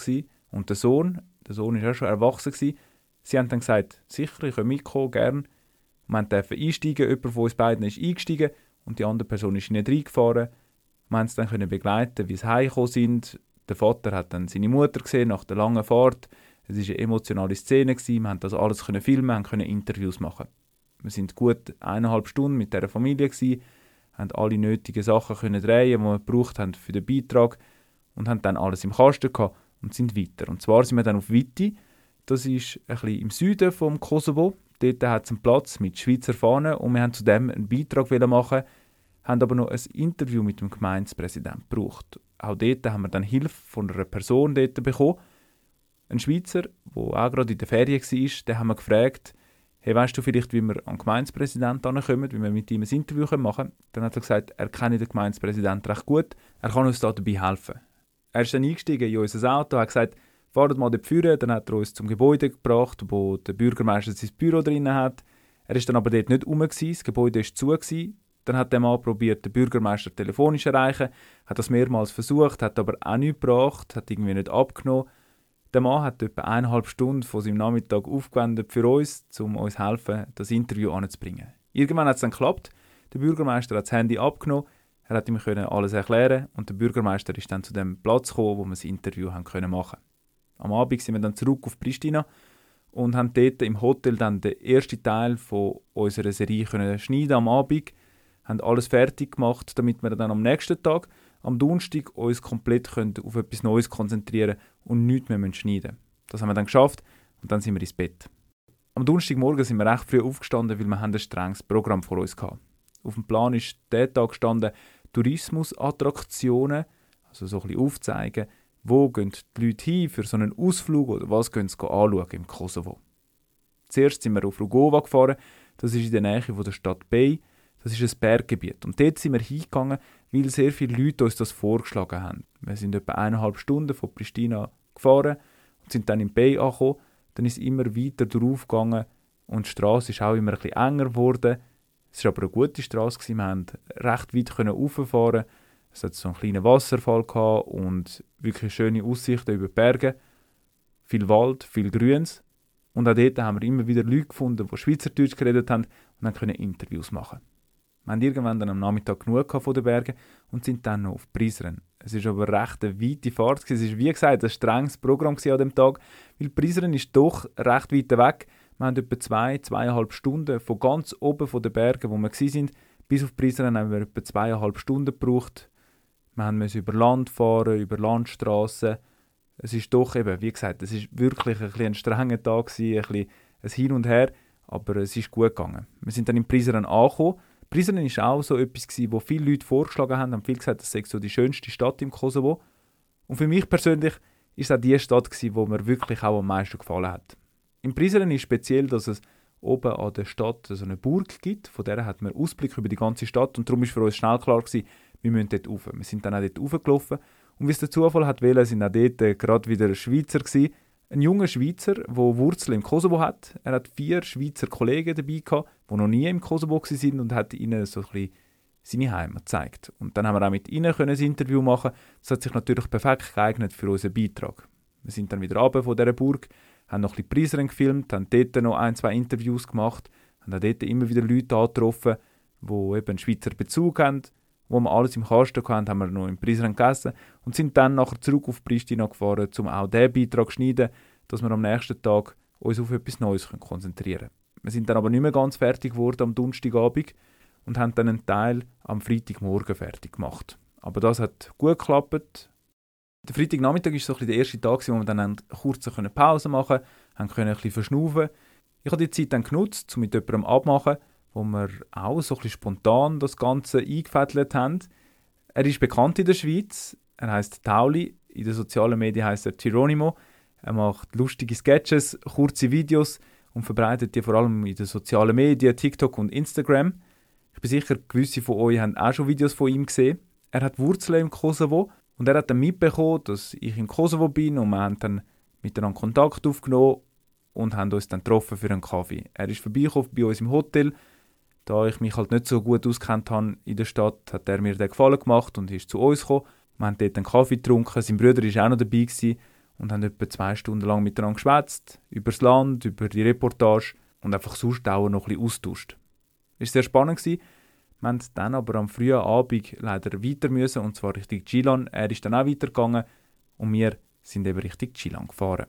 und 0.53 0.69
der 0.69 0.77
Sohn, 0.77 1.21
der 1.47 1.55
Sohn 1.55 1.83
war 1.83 1.91
auch 1.91 1.95
schon 1.95 2.09
erwachsen. 2.09 2.53
Sie 2.53 3.39
haben 3.39 3.49
dann 3.49 3.61
gesagt, 3.61 4.03
sicher, 4.07 4.45
ich 4.45 4.55
kann 4.55 4.67
mitkommen, 4.67 5.11
gerne. 5.11 5.43
Wir 6.07 6.23
durften 6.23 6.61
einsteigen, 6.61 7.09
jemand 7.09 7.35
von 7.35 7.43
uns 7.45 7.55
beiden 7.55 7.85
ist 7.85 7.99
eingestiegen 7.99 8.51
und 8.85 8.99
die 8.99 9.05
andere 9.05 9.29
Person 9.29 9.57
ist 9.57 9.71
nicht 9.71 9.89
reingefahren. 9.89 10.49
Wir 11.09 11.19
haben 11.19 11.27
es 11.27 11.35
dann 11.35 11.49
können 11.49 11.69
begleiten, 11.69 12.29
wie 12.29 12.37
sie 12.37 12.47
heimgekommen 12.47 12.89
sind. 12.89 13.41
Der 13.69 13.77
Vater 13.77 14.13
hat 14.13 14.33
dann 14.33 14.49
seine 14.49 14.69
Mutter 14.69 15.01
gesehen 15.01 15.29
nach 15.29 15.45
der 15.45 15.57
langen 15.57 15.85
Fahrt. 15.85 16.29
Es 16.67 16.77
war 16.77 16.85
eine 16.85 16.99
emotionale 16.99 17.55
Szene, 17.55 17.95
gewesen. 17.95 18.23
wir 18.23 18.31
haben 18.31 18.41
das 18.41 18.55
alles 18.55 18.85
können 18.85 19.01
filmen, 19.01 19.43
können 19.43 19.67
Interviews 19.67 20.21
machen. 20.21 20.47
Wir 21.03 21.11
sind 21.11 21.35
gut 21.35 21.75
eineinhalb 21.81 22.29
Stunden 22.29 22.57
mit 22.57 22.73
der 22.73 22.89
Familie 22.89 23.29
gewesen, 23.29 23.63
haben 24.15 24.31
alle 24.33 24.57
nötigen 24.57 25.03
Sachen 25.03 25.37
können 25.37 25.61
drehen, 25.61 26.01
die 26.01 26.05
wir 26.05 26.19
gebraucht 26.19 26.59
haben 26.59 26.75
für 26.75 26.93
den 26.93 27.05
Beitrag 27.05 27.59
und 28.15 28.29
haben 28.29 28.43
dann 28.43 28.57
alles 28.57 28.85
im 28.85 28.93
Kasten 28.93 29.33
gehabt 29.33 29.57
und 29.83 29.95
sind 29.95 30.17
weiter. 30.17 30.49
Und 30.49 30.63
zwar 30.63 30.85
sind 30.85 30.97
wir 30.97 31.03
dann 31.03 31.17
auf 31.17 31.31
Viti, 31.31 31.77
das 32.27 32.47
ist 32.47 32.79
ein 32.87 32.95
bisschen 32.95 33.21
im 33.21 33.31
Süden 33.31 33.73
vom 33.73 33.99
Kosovo. 33.99 34.55
Dort 34.83 35.05
hat 35.05 35.25
es 35.27 35.31
einen 35.31 35.41
Platz 35.41 35.79
mit 35.79 35.97
Schweizer 35.97 36.35
Fahnen 36.35 36.75
und 36.75 36.93
wir 36.93 37.03
haben 37.03 37.13
zudem 37.13 37.51
einen 37.51 37.69
Beitrag 37.69 38.11
machen, 38.27 38.63
haben 39.23 39.43
aber 39.43 39.55
noch 39.55 39.69
ein 39.69 39.81
Interview 39.95 40.43
mit 40.43 40.61
dem 40.61 40.71
Gemeindepräsidenten 40.71 41.67
gebraucht. 41.71 42.19
Auch 42.39 42.57
dort 42.57 42.85
haben 42.87 43.03
wir 43.03 43.09
dann 43.09 43.23
Hilfe 43.23 43.49
von 43.49 43.89
einer 43.89 44.05
Person 44.05 44.57
dort 44.57 44.83
bekommen. 44.83 45.21
Ein 46.09 46.19
Schweizer, 46.19 46.63
der 46.63 47.03
auch 47.03 47.31
gerade 47.31 47.53
in 47.53 47.59
der 47.59 47.69
Ferien 47.69 48.03
war, 48.03 48.45
den 48.49 48.59
haben 48.59 48.67
wir 48.67 48.75
gefragt, 48.75 49.35
hey, 49.79 49.95
weißt 49.95 50.19
du 50.19 50.23
vielleicht, 50.23 50.53
wie 50.53 50.61
wir 50.61 50.77
an 50.87 50.95
den 50.95 50.99
Gemeindepräsidenten 50.99 52.01
kommen, 52.01 52.33
wie 52.33 52.43
wir 52.43 52.51
mit 52.51 52.71
ihm 52.73 52.83
ein 52.83 52.89
Interview 52.89 53.27
machen 53.37 53.67
können? 53.67 53.73
Dann 53.93 54.03
hat 54.03 54.17
er 54.17 54.21
gesagt, 54.21 54.51
er 54.57 54.69
kennt 54.69 55.01
den 55.01 55.09
Gemeindepräsidenten 55.09 55.93
recht 55.93 56.07
gut, 56.07 56.35
er 56.61 56.71
kann 56.71 56.87
uns 56.87 56.99
da 56.99 57.13
dabei 57.13 57.41
helfen. 57.41 57.81
Er 58.33 58.43
ist 58.43 58.53
dann 58.53 58.65
eingestiegen 58.65 59.09
in 59.09 59.19
unser 59.19 59.53
Auto, 59.55 59.79
hat 59.79 59.89
gesagt, 59.89 60.17
fahrt 60.53 60.77
mal 60.77 60.91
dort 60.91 61.07
führen, 61.07 61.39
dann 61.39 61.51
hat 61.51 61.69
er 61.69 61.77
uns 61.77 61.95
zum 61.95 62.07
Gebäude 62.07 62.51
gebracht, 62.51 63.03
wo 63.09 63.37
der 63.39 63.55
Bürgermeister 63.55 64.13
sein 64.13 64.31
Büro 64.37 64.61
drin 64.61 64.93
hat. 64.93 65.25
Er 65.67 65.77
ist 65.77 65.89
dann 65.89 65.97
aber 65.97 66.11
dort 66.11 66.29
nicht 66.29 66.47
rum, 66.47 66.61
das 66.61 67.05
Gebäude 67.05 67.41
war 67.41 67.55
zu. 67.55 67.67
Gewesen. 67.69 68.19
Dann 68.45 68.57
hat 68.57 68.73
der 68.73 68.81
Mann 68.81 69.01
probiert, 69.01 69.45
den 69.45 69.53
Bürgermeister 69.53 70.15
telefonisch 70.15 70.65
zu 70.65 70.71
erreichen, 70.71 71.11
hat 71.47 71.59
das 71.59 71.71
mehrmals 71.71 72.11
versucht, 72.11 72.61
hat 72.61 72.77
aber 72.79 72.97
auch 73.01 73.17
nichts 73.17 73.41
gebracht, 73.41 73.95
hat 73.95 74.11
irgendwie 74.11 74.35
nicht 74.35 74.49
abgenommen. 74.49 75.09
Der 75.73 75.81
Mann 75.81 76.03
hat 76.03 76.23
etwa 76.23 76.43
eineinhalb 76.43 76.87
Stunden 76.87 77.23
von 77.23 77.41
seinem 77.41 77.59
Nachmittag 77.59 78.07
aufgewendet 78.07 78.73
für 78.73 78.87
uns, 78.87 79.25
um 79.39 79.57
uns 79.57 79.79
helfen, 79.79 80.27
das 80.35 80.51
Interview 80.51 80.91
anzubringen. 80.91 81.53
Irgendwann 81.73 82.09
hat 82.09 82.17
es 82.17 82.21
dann 82.21 82.33
geklappt. 82.33 82.71
Der 83.15 83.21
Bürgermeister 83.21 83.77
hat 83.77 83.85
das 83.85 83.93
Handy 83.93 84.19
abgenommen, 84.19 84.67
er 85.05 85.17
hat 85.17 85.29
ihm 85.29 85.39
alles 85.69 85.93
erklären 85.93 86.49
und 86.55 86.69
der 86.69 86.75
Bürgermeister 86.75 87.37
ist 87.37 87.51
dann 87.53 87.63
zu 87.63 87.73
dem 87.73 88.01
Platz 88.03 88.31
gekommen, 88.31 88.59
wo 88.59 88.65
wir 88.65 88.71
das 88.71 88.85
Interview 88.85 89.31
haben 89.33 89.45
können 89.45 89.71
machen. 89.71 89.99
Am 90.63 90.73
Abend 90.73 91.03
sind 91.03 91.17
wir 91.17 91.21
dann 91.21 91.35
zurück 91.35 91.61
auf 91.65 91.79
Pristina 91.81 92.25
und 92.93 93.17
haben 93.17 93.33
dort 93.33 93.63
im 93.63 93.81
Hotel 93.81 94.17
dann 94.17 94.41
den 94.41 94.61
ersten 94.61 95.03
Teil 95.03 95.37
von 95.37 95.81
unserer 95.93 96.31
Serie 96.31 96.65
können 96.65 96.99
schneiden 97.01 97.33
am 97.33 97.49
Abend, 97.49 97.93
haben 98.45 98.61
alles 98.61 98.87
fertig 98.87 99.33
gemacht, 99.33 99.77
damit 99.77 100.03
wir 100.05 100.11
dann 100.11 100.31
am 100.31 100.41
nächsten 100.41 100.81
Tag 100.81 101.09
am 101.43 101.59
Donnerstag 101.59 102.17
uns 102.17 102.41
komplett 102.41 102.93
können 102.93 103.15
auf 103.25 103.35
etwas 103.35 103.65
Neues 103.65 103.91
konzentrieren 103.91 104.57
und 104.85 105.05
nichts 105.05 105.29
mehr 105.29 105.39
schneiden 105.53 105.93
müssen. 105.93 105.97
Das 106.29 106.43
haben 106.43 106.49
wir 106.49 106.55
dann 106.55 106.67
geschafft 106.67 107.03
und 107.43 107.51
dann 107.51 107.61
sind 107.61 107.75
wir 107.75 107.81
ins 107.81 107.93
Bett. 107.93 108.31
Am 108.95 109.05
Donnerstagmorgen 109.05 109.65
sind 109.65 109.79
wir 109.79 109.87
recht 109.87 110.09
früh 110.09 110.21
aufgestanden, 110.21 110.79
weil 110.79 110.87
wir 110.87 111.01
ein 111.01 111.19
strenges 111.19 111.63
Programm 111.65 112.05
vor 112.05 112.19
uns 112.19 112.37
hatten. 112.37 112.61
Auf 113.03 113.15
dem 113.15 113.25
Plan 113.25 113.53
ist 113.53 113.79
der 113.91 114.13
Tag 114.13 114.29
gestanden 114.29 114.71
Tourismusattraktionen, 115.13 116.85
also 117.29 117.47
so 117.47 117.61
ein 117.61 117.67
bisschen 117.67 117.81
aufzeigen, 117.81 118.47
wo 118.83 119.09
gehen 119.11 119.33
die 119.57 119.67
Leute 119.67 119.85
hin 119.85 120.09
für 120.09 120.25
so 120.25 120.37
einen 120.37 120.57
Ausflug 120.57 121.09
oder 121.09 121.31
was 121.31 121.51
gehen 121.51 121.69
sie 121.69 121.79
anschauen 121.79 122.27
im 122.33 122.47
Kosovo. 122.47 123.01
Zuerst 123.89 124.23
sind 124.23 124.35
wir 124.35 124.45
auf 124.45 124.61
Rugova 124.61 125.01
gefahren, 125.01 125.37
das 125.77 125.95
ist 125.95 126.07
in 126.07 126.13
der 126.13 126.21
Nähe 126.21 126.43
von 126.43 126.65
der 126.65 126.73
Stadt 126.73 127.09
Bay, 127.11 127.41
das 127.83 127.99
ist 127.99 128.15
ein 128.15 128.19
Berggebiet. 128.21 128.85
Und 128.85 128.99
dort 128.99 129.19
sind 129.19 129.33
wir 129.33 129.41
hingegangen, 129.41 129.99
weil 130.31 130.49
sehr 130.49 130.73
viele 130.73 130.97
Leute 130.97 131.25
uns 131.25 131.37
das 131.37 131.53
vorgeschlagen 131.53 132.23
haben. 132.23 132.45
Wir 132.61 132.77
sind 132.77 132.95
etwa 132.95 133.13
eineinhalb 133.13 133.59
Stunden 133.59 133.95
von 133.95 134.15
Pristina 134.15 134.71
gefahren 134.95 135.37
und 135.83 135.93
sind 135.93 136.09
dann 136.09 136.21
in 136.21 136.33
Bay 136.33 136.59
angekommen. 136.59 136.97
Dann 137.35 137.45
ist 137.45 137.59
es 137.59 137.65
immer 137.65 137.97
weiter 137.97 138.27
drauf 138.27 138.69
gegangen 138.69 139.05
und 139.47 139.67
die 139.67 139.71
Straße 139.71 140.13
ist 140.13 140.23
auch 140.23 140.35
immer 140.35 140.53
ein 140.53 140.59
bisschen 140.59 140.77
enger 140.77 141.07
geworden. 141.07 141.59
Es 142.13 142.25
war 142.25 142.33
aber 142.33 142.43
eine 142.43 142.51
gute 142.51 142.83
Straße, 142.83 143.19
wir 143.29 143.37
konnten 143.37 143.79
recht 143.97 144.35
weit 144.35 144.59
rauffahren. 144.59 145.45
Es 145.93 146.03
hat 146.05 146.15
so 146.15 146.29
einen 146.29 146.37
kleinen 146.37 146.65
Wasserfall 146.65 147.25
gehabt 147.25 147.69
und 147.69 148.25
wirklich 148.39 148.75
schöne 148.75 149.05
Aussichten 149.05 149.55
über 149.55 149.69
die 149.69 149.75
Berge. 149.75 150.17
Viel 151.05 151.29
Wald, 151.29 151.65
viel 151.65 151.91
Grüns. 151.91 152.43
Und 152.95 153.09
auch 153.09 153.15
dort 153.15 153.39
haben 153.39 153.61
wir 153.61 153.69
immer 153.69 153.87
wieder 153.87 154.03
Leute 154.03 154.27
gefunden, 154.27 154.67
die 154.67 154.77
Schweizerdeutsch 154.77 155.37
geredet 155.37 155.71
haben 155.71 155.85
und 155.85 156.23
dann 156.23 156.35
können 156.35 156.55
Interviews 156.55 157.11
machen. 157.11 157.41
Wir 158.05 158.13
haben 158.13 158.23
irgendwann 158.23 158.59
dann 158.59 158.69
am 158.69 158.81
Nachmittag 158.81 159.21
genug 159.21 159.63
von 159.63 159.75
den 159.75 159.85
Bergen 159.85 160.15
und 160.51 160.65
sind 160.65 160.85
dann 160.87 161.03
noch 161.03 161.13
auf 161.13 161.33
Prizren. 161.33 161.83
Es 162.01 162.13
war 162.15 162.33
aber 162.33 162.49
recht 162.49 162.85
eine 162.85 163.01
weite 163.01 163.31
Fahrt. 163.31 163.71
Es 163.71 163.81
war, 163.81 163.99
wie 163.99 164.13
gesagt, 164.13 164.43
ein 164.43 164.51
strenges 164.51 164.99
Programm 164.99 165.37
an 165.37 165.37
diesem 165.37 165.75
Tag, 165.75 166.01
weil 166.39 166.49
Prizren 166.49 166.93
ist 166.95 167.15
doch 167.15 167.45
recht 167.57 167.93
weit 167.93 168.11
weg. 168.19 168.47
Wir 168.79 168.87
haben 168.87 168.97
etwa 168.97 169.21
zwei, 169.21 169.59
zweieinhalb 169.59 170.13
Stunden 170.13 170.59
von 170.59 170.81
ganz 170.81 171.15
oben 171.21 171.47
von 171.47 171.63
den 171.63 171.73
Bergen, 171.73 172.11
wo 172.11 172.17
wir 172.17 172.31
waren, 172.31 172.71
bis 173.07 173.23
auf 173.23 173.37
Prizren 173.37 173.79
haben 173.79 173.91
wir 173.91 174.01
etwa 174.01 174.25
zweieinhalb 174.25 174.79
Stunden 174.79 175.07
gebraucht. 175.07 175.71
Wir 176.35 176.53
mussten 176.53 176.79
über 176.79 176.93
Land 176.93 177.31
fahren, 177.31 177.79
über 177.79 177.99
Landstraßen. 177.99 178.97
Es 179.59 179.75
ist 179.75 179.93
doch 179.93 180.17
eben, 180.17 180.41
wie 180.41 180.53
gesagt, 180.53 180.83
es 180.83 180.93
ist 180.93 181.09
wirklich 181.13 181.61
ein, 181.61 181.73
ein 181.79 181.95
strenger 181.95 182.43
Tag, 182.43 182.67
gewesen, 182.67 182.97
ein, 182.97 183.03
bisschen 183.03 183.31
ein 183.63 183.71
Hin 183.71 183.93
und 183.93 184.07
Her, 184.07 184.33
aber 184.67 184.97
es 184.97 185.17
ist 185.17 185.31
gut 185.31 185.55
gegangen. 185.55 185.87
Wir 186.01 186.13
sind 186.13 186.29
dann 186.29 186.37
in 186.37 186.45
Prizren 186.45 186.85
angekommen 186.85 187.39
Prizren 187.73 187.97
war 187.97 188.29
auch 188.29 188.43
so 188.43 188.59
etwas, 188.59 188.87
gewesen, 188.87 189.13
wo 189.13 189.19
viele 189.19 189.51
Leute 189.51 189.65
vorgeschlagen 189.65 190.19
haben, 190.19 190.33
haben 190.35 190.45
viel 190.45 190.59
gesagt, 190.59 190.83
das 190.83 190.91
sei 190.91 191.03
so 191.07 191.19
die 191.19 191.31
schönste 191.31 191.71
Stadt 191.71 192.03
im 192.03 192.11
Kosovo. 192.11 192.61
Und 193.27 193.37
für 193.37 193.49
mich 193.49 193.67
persönlich 193.67 194.13
ist 194.57 194.71
es 194.71 194.77
auch 194.77 194.81
die 194.81 194.99
Stadt, 194.99 195.31
gewesen, 195.31 195.55
wo 195.55 195.65
mir 195.65 195.87
wirklich 195.87 196.23
auch 196.23 196.39
am 196.39 196.49
meisten 196.49 196.77
gefallen 196.77 197.11
hat. 197.11 197.35
In 197.81 197.95
Prizren 197.95 198.31
ist 198.31 198.43
speziell, 198.43 198.89
dass 198.89 199.07
es 199.07 199.23
oben 199.63 199.93
an 199.93 200.13
der 200.13 200.27
Stadt 200.27 200.67
so 200.69 200.85
eine 200.85 200.99
Burg 200.99 201.41
gibt, 201.41 201.69
von 201.69 201.85
der 201.87 202.05
hat 202.05 202.21
man 202.21 202.35
Ausblick 202.35 202.77
über 202.77 202.91
die 202.91 202.97
ganze 202.97 203.27
Stadt 203.27 203.57
und 203.57 203.67
darum 203.67 203.81
war 203.81 203.89
für 203.89 204.03
uns 204.03 204.17
schnell 204.17 204.39
klar 204.39 204.61
gewesen, 204.61 204.87
wir 205.23 205.31
müssen 205.31 205.49
dort 205.49 205.69
rauf. 205.69 205.89
Wir 205.93 206.05
sind 206.05 206.25
dann 206.25 206.35
auch 206.35 206.41
dort 206.41 206.59
raufgelaufen 206.59 207.19
und 207.59 207.69
wie 207.69 207.73
es 207.73 207.79
der 207.79 207.91
Zufall 207.91 208.27
hat 208.27 208.43
wollen, 208.43 208.65
sind 208.65 208.83
auch 208.83 208.91
dort 208.91 209.23
äh, 209.23 209.35
gerade 209.35 209.69
wieder 209.69 209.95
Schweizer 209.95 210.41
gewesen, 210.41 210.75
Ein 211.11 211.23
junger 211.23 211.47
Schweizer, 211.47 211.95
der 211.95 212.17
Wurzeln 212.17 212.77
im 212.77 212.83
Kosovo 212.83 213.21
hat. 213.21 213.59
Er 213.65 213.73
hat 213.73 213.89
vier 213.89 214.23
Schweizer 214.23 214.67
Kollegen 214.67 215.15
dabei 215.15 215.43
gehabt, 215.45 215.69
die 215.91 215.95
noch 215.95 216.09
nie 216.09 216.27
im 216.27 216.41
Kosovo 216.41 216.83
waren 216.83 217.21
und 217.21 217.33
hat 217.33 217.55
ihnen 217.55 217.85
so 217.87 218.01
ein 218.01 218.07
bisschen 218.13 218.31
seine 218.83 219.13
Heimat 219.13 219.47
gezeigt. 219.47 219.93
Und 219.99 220.17
dann 220.17 220.27
haben 220.27 220.35
wir 220.35 220.47
auch 220.47 220.51
mit 220.51 220.69
ihnen 220.69 220.93
ein 220.93 221.09
Interview 221.09 221.63
machen. 221.63 221.93
Das 222.21 222.33
hat 222.33 222.43
sich 222.43 222.53
natürlich 222.53 222.91
perfekt 222.91 223.35
geeignet 223.35 223.73
für 223.73 223.91
unseren 223.91 224.13
Beitrag. 224.13 224.67
Wir 225.03 225.13
sind 225.13 225.33
dann 225.33 225.41
wieder 225.41 225.61
runter 225.61 225.83
von 225.83 225.97
dieser 225.97 226.13
Burg, 226.13 226.49
haben 226.89 227.03
noch 227.03 227.13
ein 227.13 227.17
bisschen 227.17 227.29
Preisrennen 227.29 227.69
gefilmt, 227.69 228.13
haben 228.13 228.27
dort 228.31 228.57
noch 228.63 228.77
ein, 228.77 228.95
zwei 228.97 229.15
Interviews 229.15 229.67
gemacht, 229.67 230.11
haben 230.41 230.55
auch 230.55 230.61
dort 230.61 230.83
immer 230.83 231.09
wieder 231.09 231.23
Leute 231.23 231.57
angetroffen, 231.57 232.17
die 232.61 232.73
eben 232.73 233.09
einen 233.09 233.19
Schweizer 233.19 233.51
Bezug 233.51 233.99
haben. 233.99 234.23
Wo 234.73 234.81
wir 234.81 234.91
alles 234.91 235.17
im 235.17 235.25
Kasten 235.25 235.63
hatten, 235.69 235.89
haben 235.91 235.99
wir 235.99 236.07
noch 236.07 236.27
im 236.27 236.39
Preisrennen 236.39 236.75
gegessen 236.75 237.13
und 237.45 237.55
sind 237.55 237.77
dann 237.77 237.95
nachher 237.95 238.19
zurück 238.23 238.49
auf 238.49 238.65
Pristina 238.65 239.05
gefahren, 239.05 239.51
um 239.59 239.69
auch 239.69 239.87
diesen 239.87 240.13
Beitrag 240.15 240.47
zu 240.47 240.53
schneiden, 240.53 240.89
dass 241.29 241.43
wir 241.43 241.51
am 241.51 241.61
nächsten 241.61 242.01
Tag 242.01 242.35
uns 242.59 242.81
auf 242.81 242.91
etwas 242.91 243.21
Neues 243.21 243.47
konzentrieren 243.61 244.29
können. 244.29 244.31
Wir 244.63 244.71
sind 244.71 244.89
dann 244.89 244.97
aber 244.97 245.11
nicht 245.11 245.21
mehr 245.21 245.31
ganz 245.31 245.57
fertig 245.57 245.93
geworden 245.93 246.23
am 246.23 246.35
Donnerstagabend 246.35 247.13
und 247.67 247.77
haben 247.77 247.95
dann 247.95 248.09
einen 248.09 248.25
Teil 248.25 248.65
am 248.85 249.03
Freitagmorgen 249.03 249.75
fertig 249.75 250.13
gemacht. 250.13 250.59
Aber 250.81 251.01
das 251.01 251.21
hat 251.21 251.51
gut 251.59 251.79
geklappt. 251.79 252.51
Der 253.29 253.35
Freitagnachmittag 253.35 253.93
war 253.93 253.99
so 253.99 254.15
der 254.15 254.37
erste 254.37 254.59
Tag, 254.59 254.89
wo 254.89 254.95
wir 254.95 255.05
dann 255.05 255.21
eine 255.21 255.37
kurze 255.51 255.91
Pause 255.91 256.49
machen 256.49 256.81
konnten, 257.19 257.41
ein 257.41 257.55
bisschen 257.55 257.73
verschnaufen. 257.73 258.31
Ich 258.85 258.91
habe 258.91 259.07
die 259.07 259.11
Zeit 259.11 259.35
dann 259.35 259.43
genutzt, 259.43 259.95
um 259.97 260.01
mit 260.01 260.15
jemandem 260.15 260.47
abmachen, 260.47 260.97
wo 261.35 261.45
wir 261.45 261.69
auch 261.91 262.21
so 262.21 262.35
ein 262.35 262.39
bisschen 262.39 262.51
spontan 262.53 263.19
das 263.19 263.37
Ganze 263.37 263.79
eingefädelt 263.79 264.55
haben. 264.55 264.81
Er 265.55 265.65
ist 265.65 265.81
bekannt 265.81 266.19
in 266.19 266.27
der 266.27 266.35
Schweiz. 266.35 266.97
Er 267.17 267.33
heißt 267.33 267.63
Tauli. 267.65 268.17
In 268.29 268.45
den 268.45 268.55
sozialen 268.55 268.99
Medien 268.99 269.27
heißt 269.27 269.47
er 269.47 269.53
Geronimo. 269.53 270.17
Er 270.63 270.73
macht 270.73 271.15
lustige 271.17 271.55
Sketches, 271.55 272.19
kurze 272.25 272.71
Videos 272.71 273.21
und 273.53 273.65
verbreitet 273.65 274.15
die 274.15 274.23
vor 274.23 274.35
allem 274.35 274.65
in 274.65 274.75
den 274.75 274.87
sozialen 274.87 275.37
Medien, 275.37 275.77
TikTok 275.77 276.17
und 276.19 276.33
Instagram. 276.33 276.95
Ich 277.55 277.61
bin 277.61 277.69
sicher, 277.69 277.97
gewisse 278.09 278.41
von 278.41 278.57
euch 278.57 278.79
haben 278.79 278.97
auch 278.97 279.13
schon 279.13 279.29
Videos 279.29 279.53
von 279.53 279.73
ihm 279.73 279.87
gesehen. 279.87 280.19
Er 280.51 280.63
hat 280.63 280.79
Wurzeln 280.79 281.21
im 281.21 281.31
Kosovo 281.31 281.91
und 282.17 282.29
er 282.29 282.37
hat 282.37 282.51
dann 282.51 282.61
mitbekommen, 282.61 283.23
dass 283.25 283.55
ich 283.61 283.77
im 283.77 283.87
Kosovo 283.87 284.29
bin 284.29 284.59
und 284.59 284.71
wir 284.71 284.79
haben 284.79 284.99
dann 284.99 285.23
miteinander 285.63 285.99
Kontakt 285.99 286.47
aufgenommen 286.47 287.01
und 287.53 287.75
haben 287.77 287.93
uns 287.93 288.09
dann 288.09 288.21
getroffen 288.21 288.57
für 288.57 288.71
einen 288.71 288.81
Kaffee. 288.81 289.25
Er 289.35 289.49
ist 289.49 289.61
vorbeigekommen 289.61 290.11
bei 290.13 290.25
uns 290.25 290.41
im 290.41 290.51
Hotel. 290.51 290.95
Da 291.65 291.87
ich 291.87 292.01
mich 292.01 292.17
halt 292.17 292.31
nicht 292.31 292.47
so 292.47 292.61
gut 292.61 292.87
auskennt 292.87 293.31
habe 293.31 293.57
in 293.65 293.77
der 293.77 293.85
Stadt, 293.85 294.33
hat 294.33 294.49
er 294.49 294.61
mir 294.61 294.75
den 294.75 294.89
Gefallen 294.89 295.19
gemacht 295.19 295.59
und 295.59 295.71
ist 295.71 295.91
zu 295.91 296.01
uns 296.01 296.23
gekommen. 296.23 296.47
Wir 296.79 296.87
haben 296.87 296.99
dort 296.99 297.17
einen 297.17 297.25
Kaffee 297.25 297.57
getrunken. 297.57 298.03
Sein 298.03 298.17
Bruder 298.17 298.43
war 298.43 298.65
auch 298.65 298.69
noch 298.71 298.77
dabei 298.77 299.05
gewesen 299.05 299.39
und 299.79 299.93
haben 299.93 300.03
etwa 300.03 300.29
zwei 300.29 300.57
Stunden 300.57 300.87
lang 300.87 301.03
miteinander 301.03 301.35
geschwätzt, 301.35 302.01
über 302.11 302.31
das 302.31 302.41
Land, 302.41 302.85
über 302.85 303.09
die 303.09 303.23
Reportage 303.23 303.95
und 304.21 304.35
einfach 304.35 304.57
sonst 304.57 304.89
auch 304.89 305.09
noch 305.09 305.27
ein 305.27 305.29
bisschen 305.29 305.45
austauscht. 305.45 305.97
Es 306.59 306.71
war 306.71 306.73
sehr 306.73 306.83
spannend. 306.83 307.19
Gewesen. 307.19 307.41
Wir 308.01 308.13
mussten 308.13 308.35
dann 308.35 308.55
aber 308.57 308.75
am 308.77 308.89
frühen 308.89 309.19
Abend 309.19 309.77
leider 309.79 310.23
weiter 310.25 310.49
müssen, 310.49 310.83
und 310.83 310.97
zwar 310.97 311.15
Richtung 311.15 311.45
Chilan. 311.45 311.87
Er 311.89 312.11
ist 312.11 312.25
dann 312.25 312.35
auch 312.35 312.47
weitergegangen 312.47 313.05
und 313.59 313.73
wir 313.73 313.97
sind 314.23 314.47
eben 314.47 314.59
Richtung 314.59 314.93
Chilan 314.93 315.29
gefahren. 315.29 315.67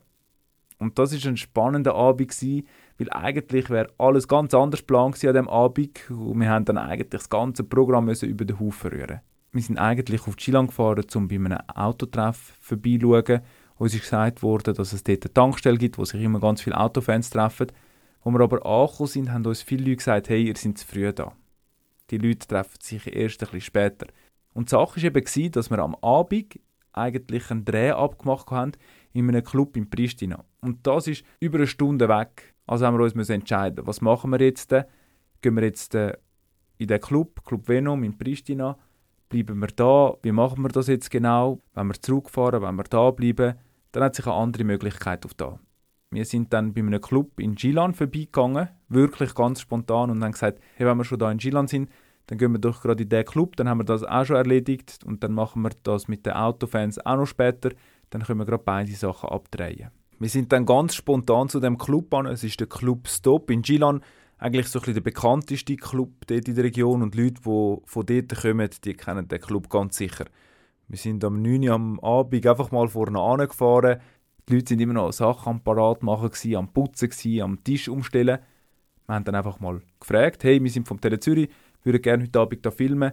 Und 0.84 0.98
das 0.98 1.12
ist 1.12 1.26
ein 1.26 1.36
spannender 1.36 1.94
Abend 1.94 2.30
gewesen, 2.30 2.66
weil 2.98 3.10
eigentlich 3.10 3.70
wäre 3.70 3.88
alles 3.98 4.28
ganz 4.28 4.54
anders 4.54 4.80
geplant 4.80 5.14
an 5.24 5.32
diesem 5.32 5.48
Abend 5.48 6.10
und 6.10 6.40
wir 6.40 6.48
haben 6.48 6.64
dann 6.64 6.78
eigentlich 6.78 7.10
das 7.10 7.28
ganze 7.28 7.64
Programm 7.64 8.04
müssen 8.04 8.28
über 8.28 8.44
den 8.44 8.60
Haufen 8.60 8.90
rühren. 8.90 9.20
Wir 9.52 9.62
sind 9.62 9.78
eigentlich 9.78 10.26
auf 10.26 10.36
Chilan 10.36 10.66
gefahren, 10.66 11.04
um 11.14 11.28
bei 11.28 11.36
einem 11.36 11.58
Autotreff 11.74 12.54
vorbeizuschauen 12.60 13.40
uns 13.76 13.94
ist 13.94 14.02
gesagt 14.02 14.42
worden, 14.42 14.74
dass 14.74 14.92
es 14.92 15.02
dort 15.02 15.24
eine 15.24 15.34
Tankstelle 15.34 15.78
gibt, 15.78 15.98
wo 15.98 16.04
sich 16.04 16.22
immer 16.22 16.40
ganz 16.40 16.62
viele 16.62 16.78
Autofans 16.78 17.30
treffen. 17.30 17.72
Wo 18.22 18.30
wir 18.30 18.40
aber 18.40 18.64
angekommen 18.64 19.08
sind, 19.08 19.32
haben 19.32 19.44
uns 19.46 19.62
viele 19.62 19.84
Leute 19.84 19.96
gesagt, 19.96 20.28
hey, 20.28 20.46
ihr 20.46 20.56
seid 20.56 20.78
zu 20.78 20.86
früh 20.86 21.12
da. 21.12 21.32
Die 22.10 22.18
Leute 22.18 22.46
treffen 22.46 22.78
sich 22.80 23.06
erst 23.06 23.42
ein 23.42 23.46
bisschen 23.46 23.60
später. 23.60 24.06
Und 24.52 24.68
die 24.68 24.70
Sache 24.70 25.02
war 25.02 25.04
eben, 25.04 25.52
dass 25.52 25.70
wir 25.70 25.78
am 25.80 25.96
Abend 25.96 26.58
eigentlich 26.92 27.50
einen 27.50 27.64
Dreh 27.64 27.90
abgemacht 27.90 28.50
haben 28.50 28.72
in 29.14 29.28
einem 29.28 29.42
Club 29.42 29.76
in 29.76 29.88
Pristina. 29.88 30.44
Und 30.60 30.86
das 30.86 31.06
ist 31.06 31.24
über 31.40 31.58
eine 31.58 31.66
Stunde 31.66 32.08
weg. 32.08 32.54
Also 32.66 32.84
haben 32.86 32.98
wir 32.98 33.04
uns 33.04 33.30
entscheiden, 33.30 33.86
was 33.86 34.00
machen 34.00 34.30
wir 34.30 34.40
jetzt? 34.40 34.70
Gehen 35.40 35.56
wir 35.56 35.64
jetzt 35.64 35.94
äh, 35.94 36.14
in 36.78 36.88
den 36.88 37.00
Club, 37.00 37.44
Club 37.44 37.68
Venom 37.68 38.02
in 38.04 38.16
Pristina, 38.16 38.76
bleiben 39.28 39.58
wir 39.58 39.68
da, 39.68 40.14
wie 40.22 40.32
machen 40.32 40.62
wir 40.62 40.68
das 40.68 40.88
jetzt 40.88 41.10
genau, 41.10 41.60
wenn 41.74 41.88
wir 41.88 41.94
zurückfahren, 41.94 42.62
wenn 42.62 42.76
wir 42.76 42.84
da 42.84 43.10
bleiben, 43.10 43.54
dann 43.92 44.02
hat 44.02 44.16
sich 44.16 44.26
eine 44.26 44.34
andere 44.34 44.64
Möglichkeit 44.64 45.24
auf 45.24 45.34
da. 45.34 45.58
Wir 46.10 46.24
sind 46.24 46.52
dann 46.52 46.72
bei 46.72 46.80
einem 46.80 47.00
Club 47.00 47.40
in 47.40 47.54
Gilan 47.54 47.94
vorbeigegangen, 47.94 48.68
wirklich 48.88 49.34
ganz 49.34 49.60
spontan 49.60 50.10
und 50.10 50.22
haben 50.22 50.32
gesagt, 50.32 50.60
hey, 50.76 50.86
wenn 50.86 50.96
wir 50.96 51.04
schon 51.04 51.18
da 51.18 51.30
in 51.30 51.38
Gilan 51.38 51.66
sind, 51.66 51.90
dann 52.26 52.38
gehen 52.38 52.52
wir 52.52 52.58
doch 52.58 52.80
gerade 52.80 53.02
in 53.02 53.08
den 53.08 53.24
Club, 53.24 53.56
dann 53.56 53.68
haben 53.68 53.80
wir 53.80 53.84
das 53.84 54.02
auch 54.02 54.24
schon 54.24 54.36
erledigt 54.36 55.00
und 55.04 55.22
dann 55.22 55.32
machen 55.32 55.62
wir 55.62 55.70
das 55.82 56.08
mit 56.08 56.24
den 56.24 56.32
Autofans 56.32 57.04
auch 57.04 57.16
noch 57.16 57.26
später, 57.26 57.70
dann 58.10 58.22
können 58.22 58.40
wir 58.40 58.46
gerade 58.46 58.62
beide 58.64 58.92
Sachen 58.92 59.28
abdrehen. 59.28 59.90
Wir 60.18 60.28
sind 60.28 60.52
dann 60.52 60.64
ganz 60.64 60.94
spontan 60.94 61.48
zu 61.48 61.60
dem 61.60 61.76
Club 61.76 62.14
an, 62.14 62.26
es 62.26 62.44
ist 62.44 62.60
der 62.60 62.68
Club 62.68 63.08
Stop 63.08 63.50
in 63.50 63.62
Gilan, 63.62 64.00
eigentlich 64.38 64.68
so 64.68 64.78
ein 64.78 64.82
bisschen 64.82 64.94
der 64.94 65.00
bekannteste 65.00 65.76
Club 65.76 66.26
dort 66.26 66.48
in 66.48 66.54
der 66.54 66.64
Region 66.64 67.02
und 67.02 67.14
Leute, 67.14 67.40
die 67.40 67.76
von 67.84 68.06
dort 68.06 68.36
kommen, 68.40 68.70
die 68.84 68.94
kennen 68.94 69.28
den 69.28 69.40
Club 69.40 69.68
ganz 69.68 69.96
sicher. 69.96 70.26
Wir 70.88 70.98
sind 70.98 71.24
am 71.24 71.40
9 71.40 71.68
Uhr 71.68 71.74
am 71.74 72.00
Abend 72.00 72.46
einfach 72.46 72.70
mal 72.70 72.88
vorne 72.88 73.18
angefahren. 73.18 74.00
Die 74.48 74.54
Leute 74.54 74.68
sind 74.68 74.80
immer 74.80 74.92
noch 74.92 75.12
Sachen 75.12 75.50
am 75.50 75.60
Parat 75.64 76.02
machen, 76.02 76.30
am 76.56 76.72
Putzen, 76.72 77.40
am 77.40 77.64
Tisch 77.64 77.88
umstellen. 77.88 78.38
Wir 79.06 79.14
haben 79.14 79.24
dann 79.24 79.34
einfach 79.34 79.60
mal 79.60 79.80
gefragt, 79.98 80.44
hey, 80.44 80.62
wir 80.62 80.70
sind 80.70 80.86
vom 80.86 81.00
Tele 81.00 81.18
Zürich, 81.18 81.48
würden 81.82 82.02
gerne 82.02 82.24
heute 82.24 82.40
Abend 82.40 82.60
hier 82.62 82.72
filmen. 82.72 83.12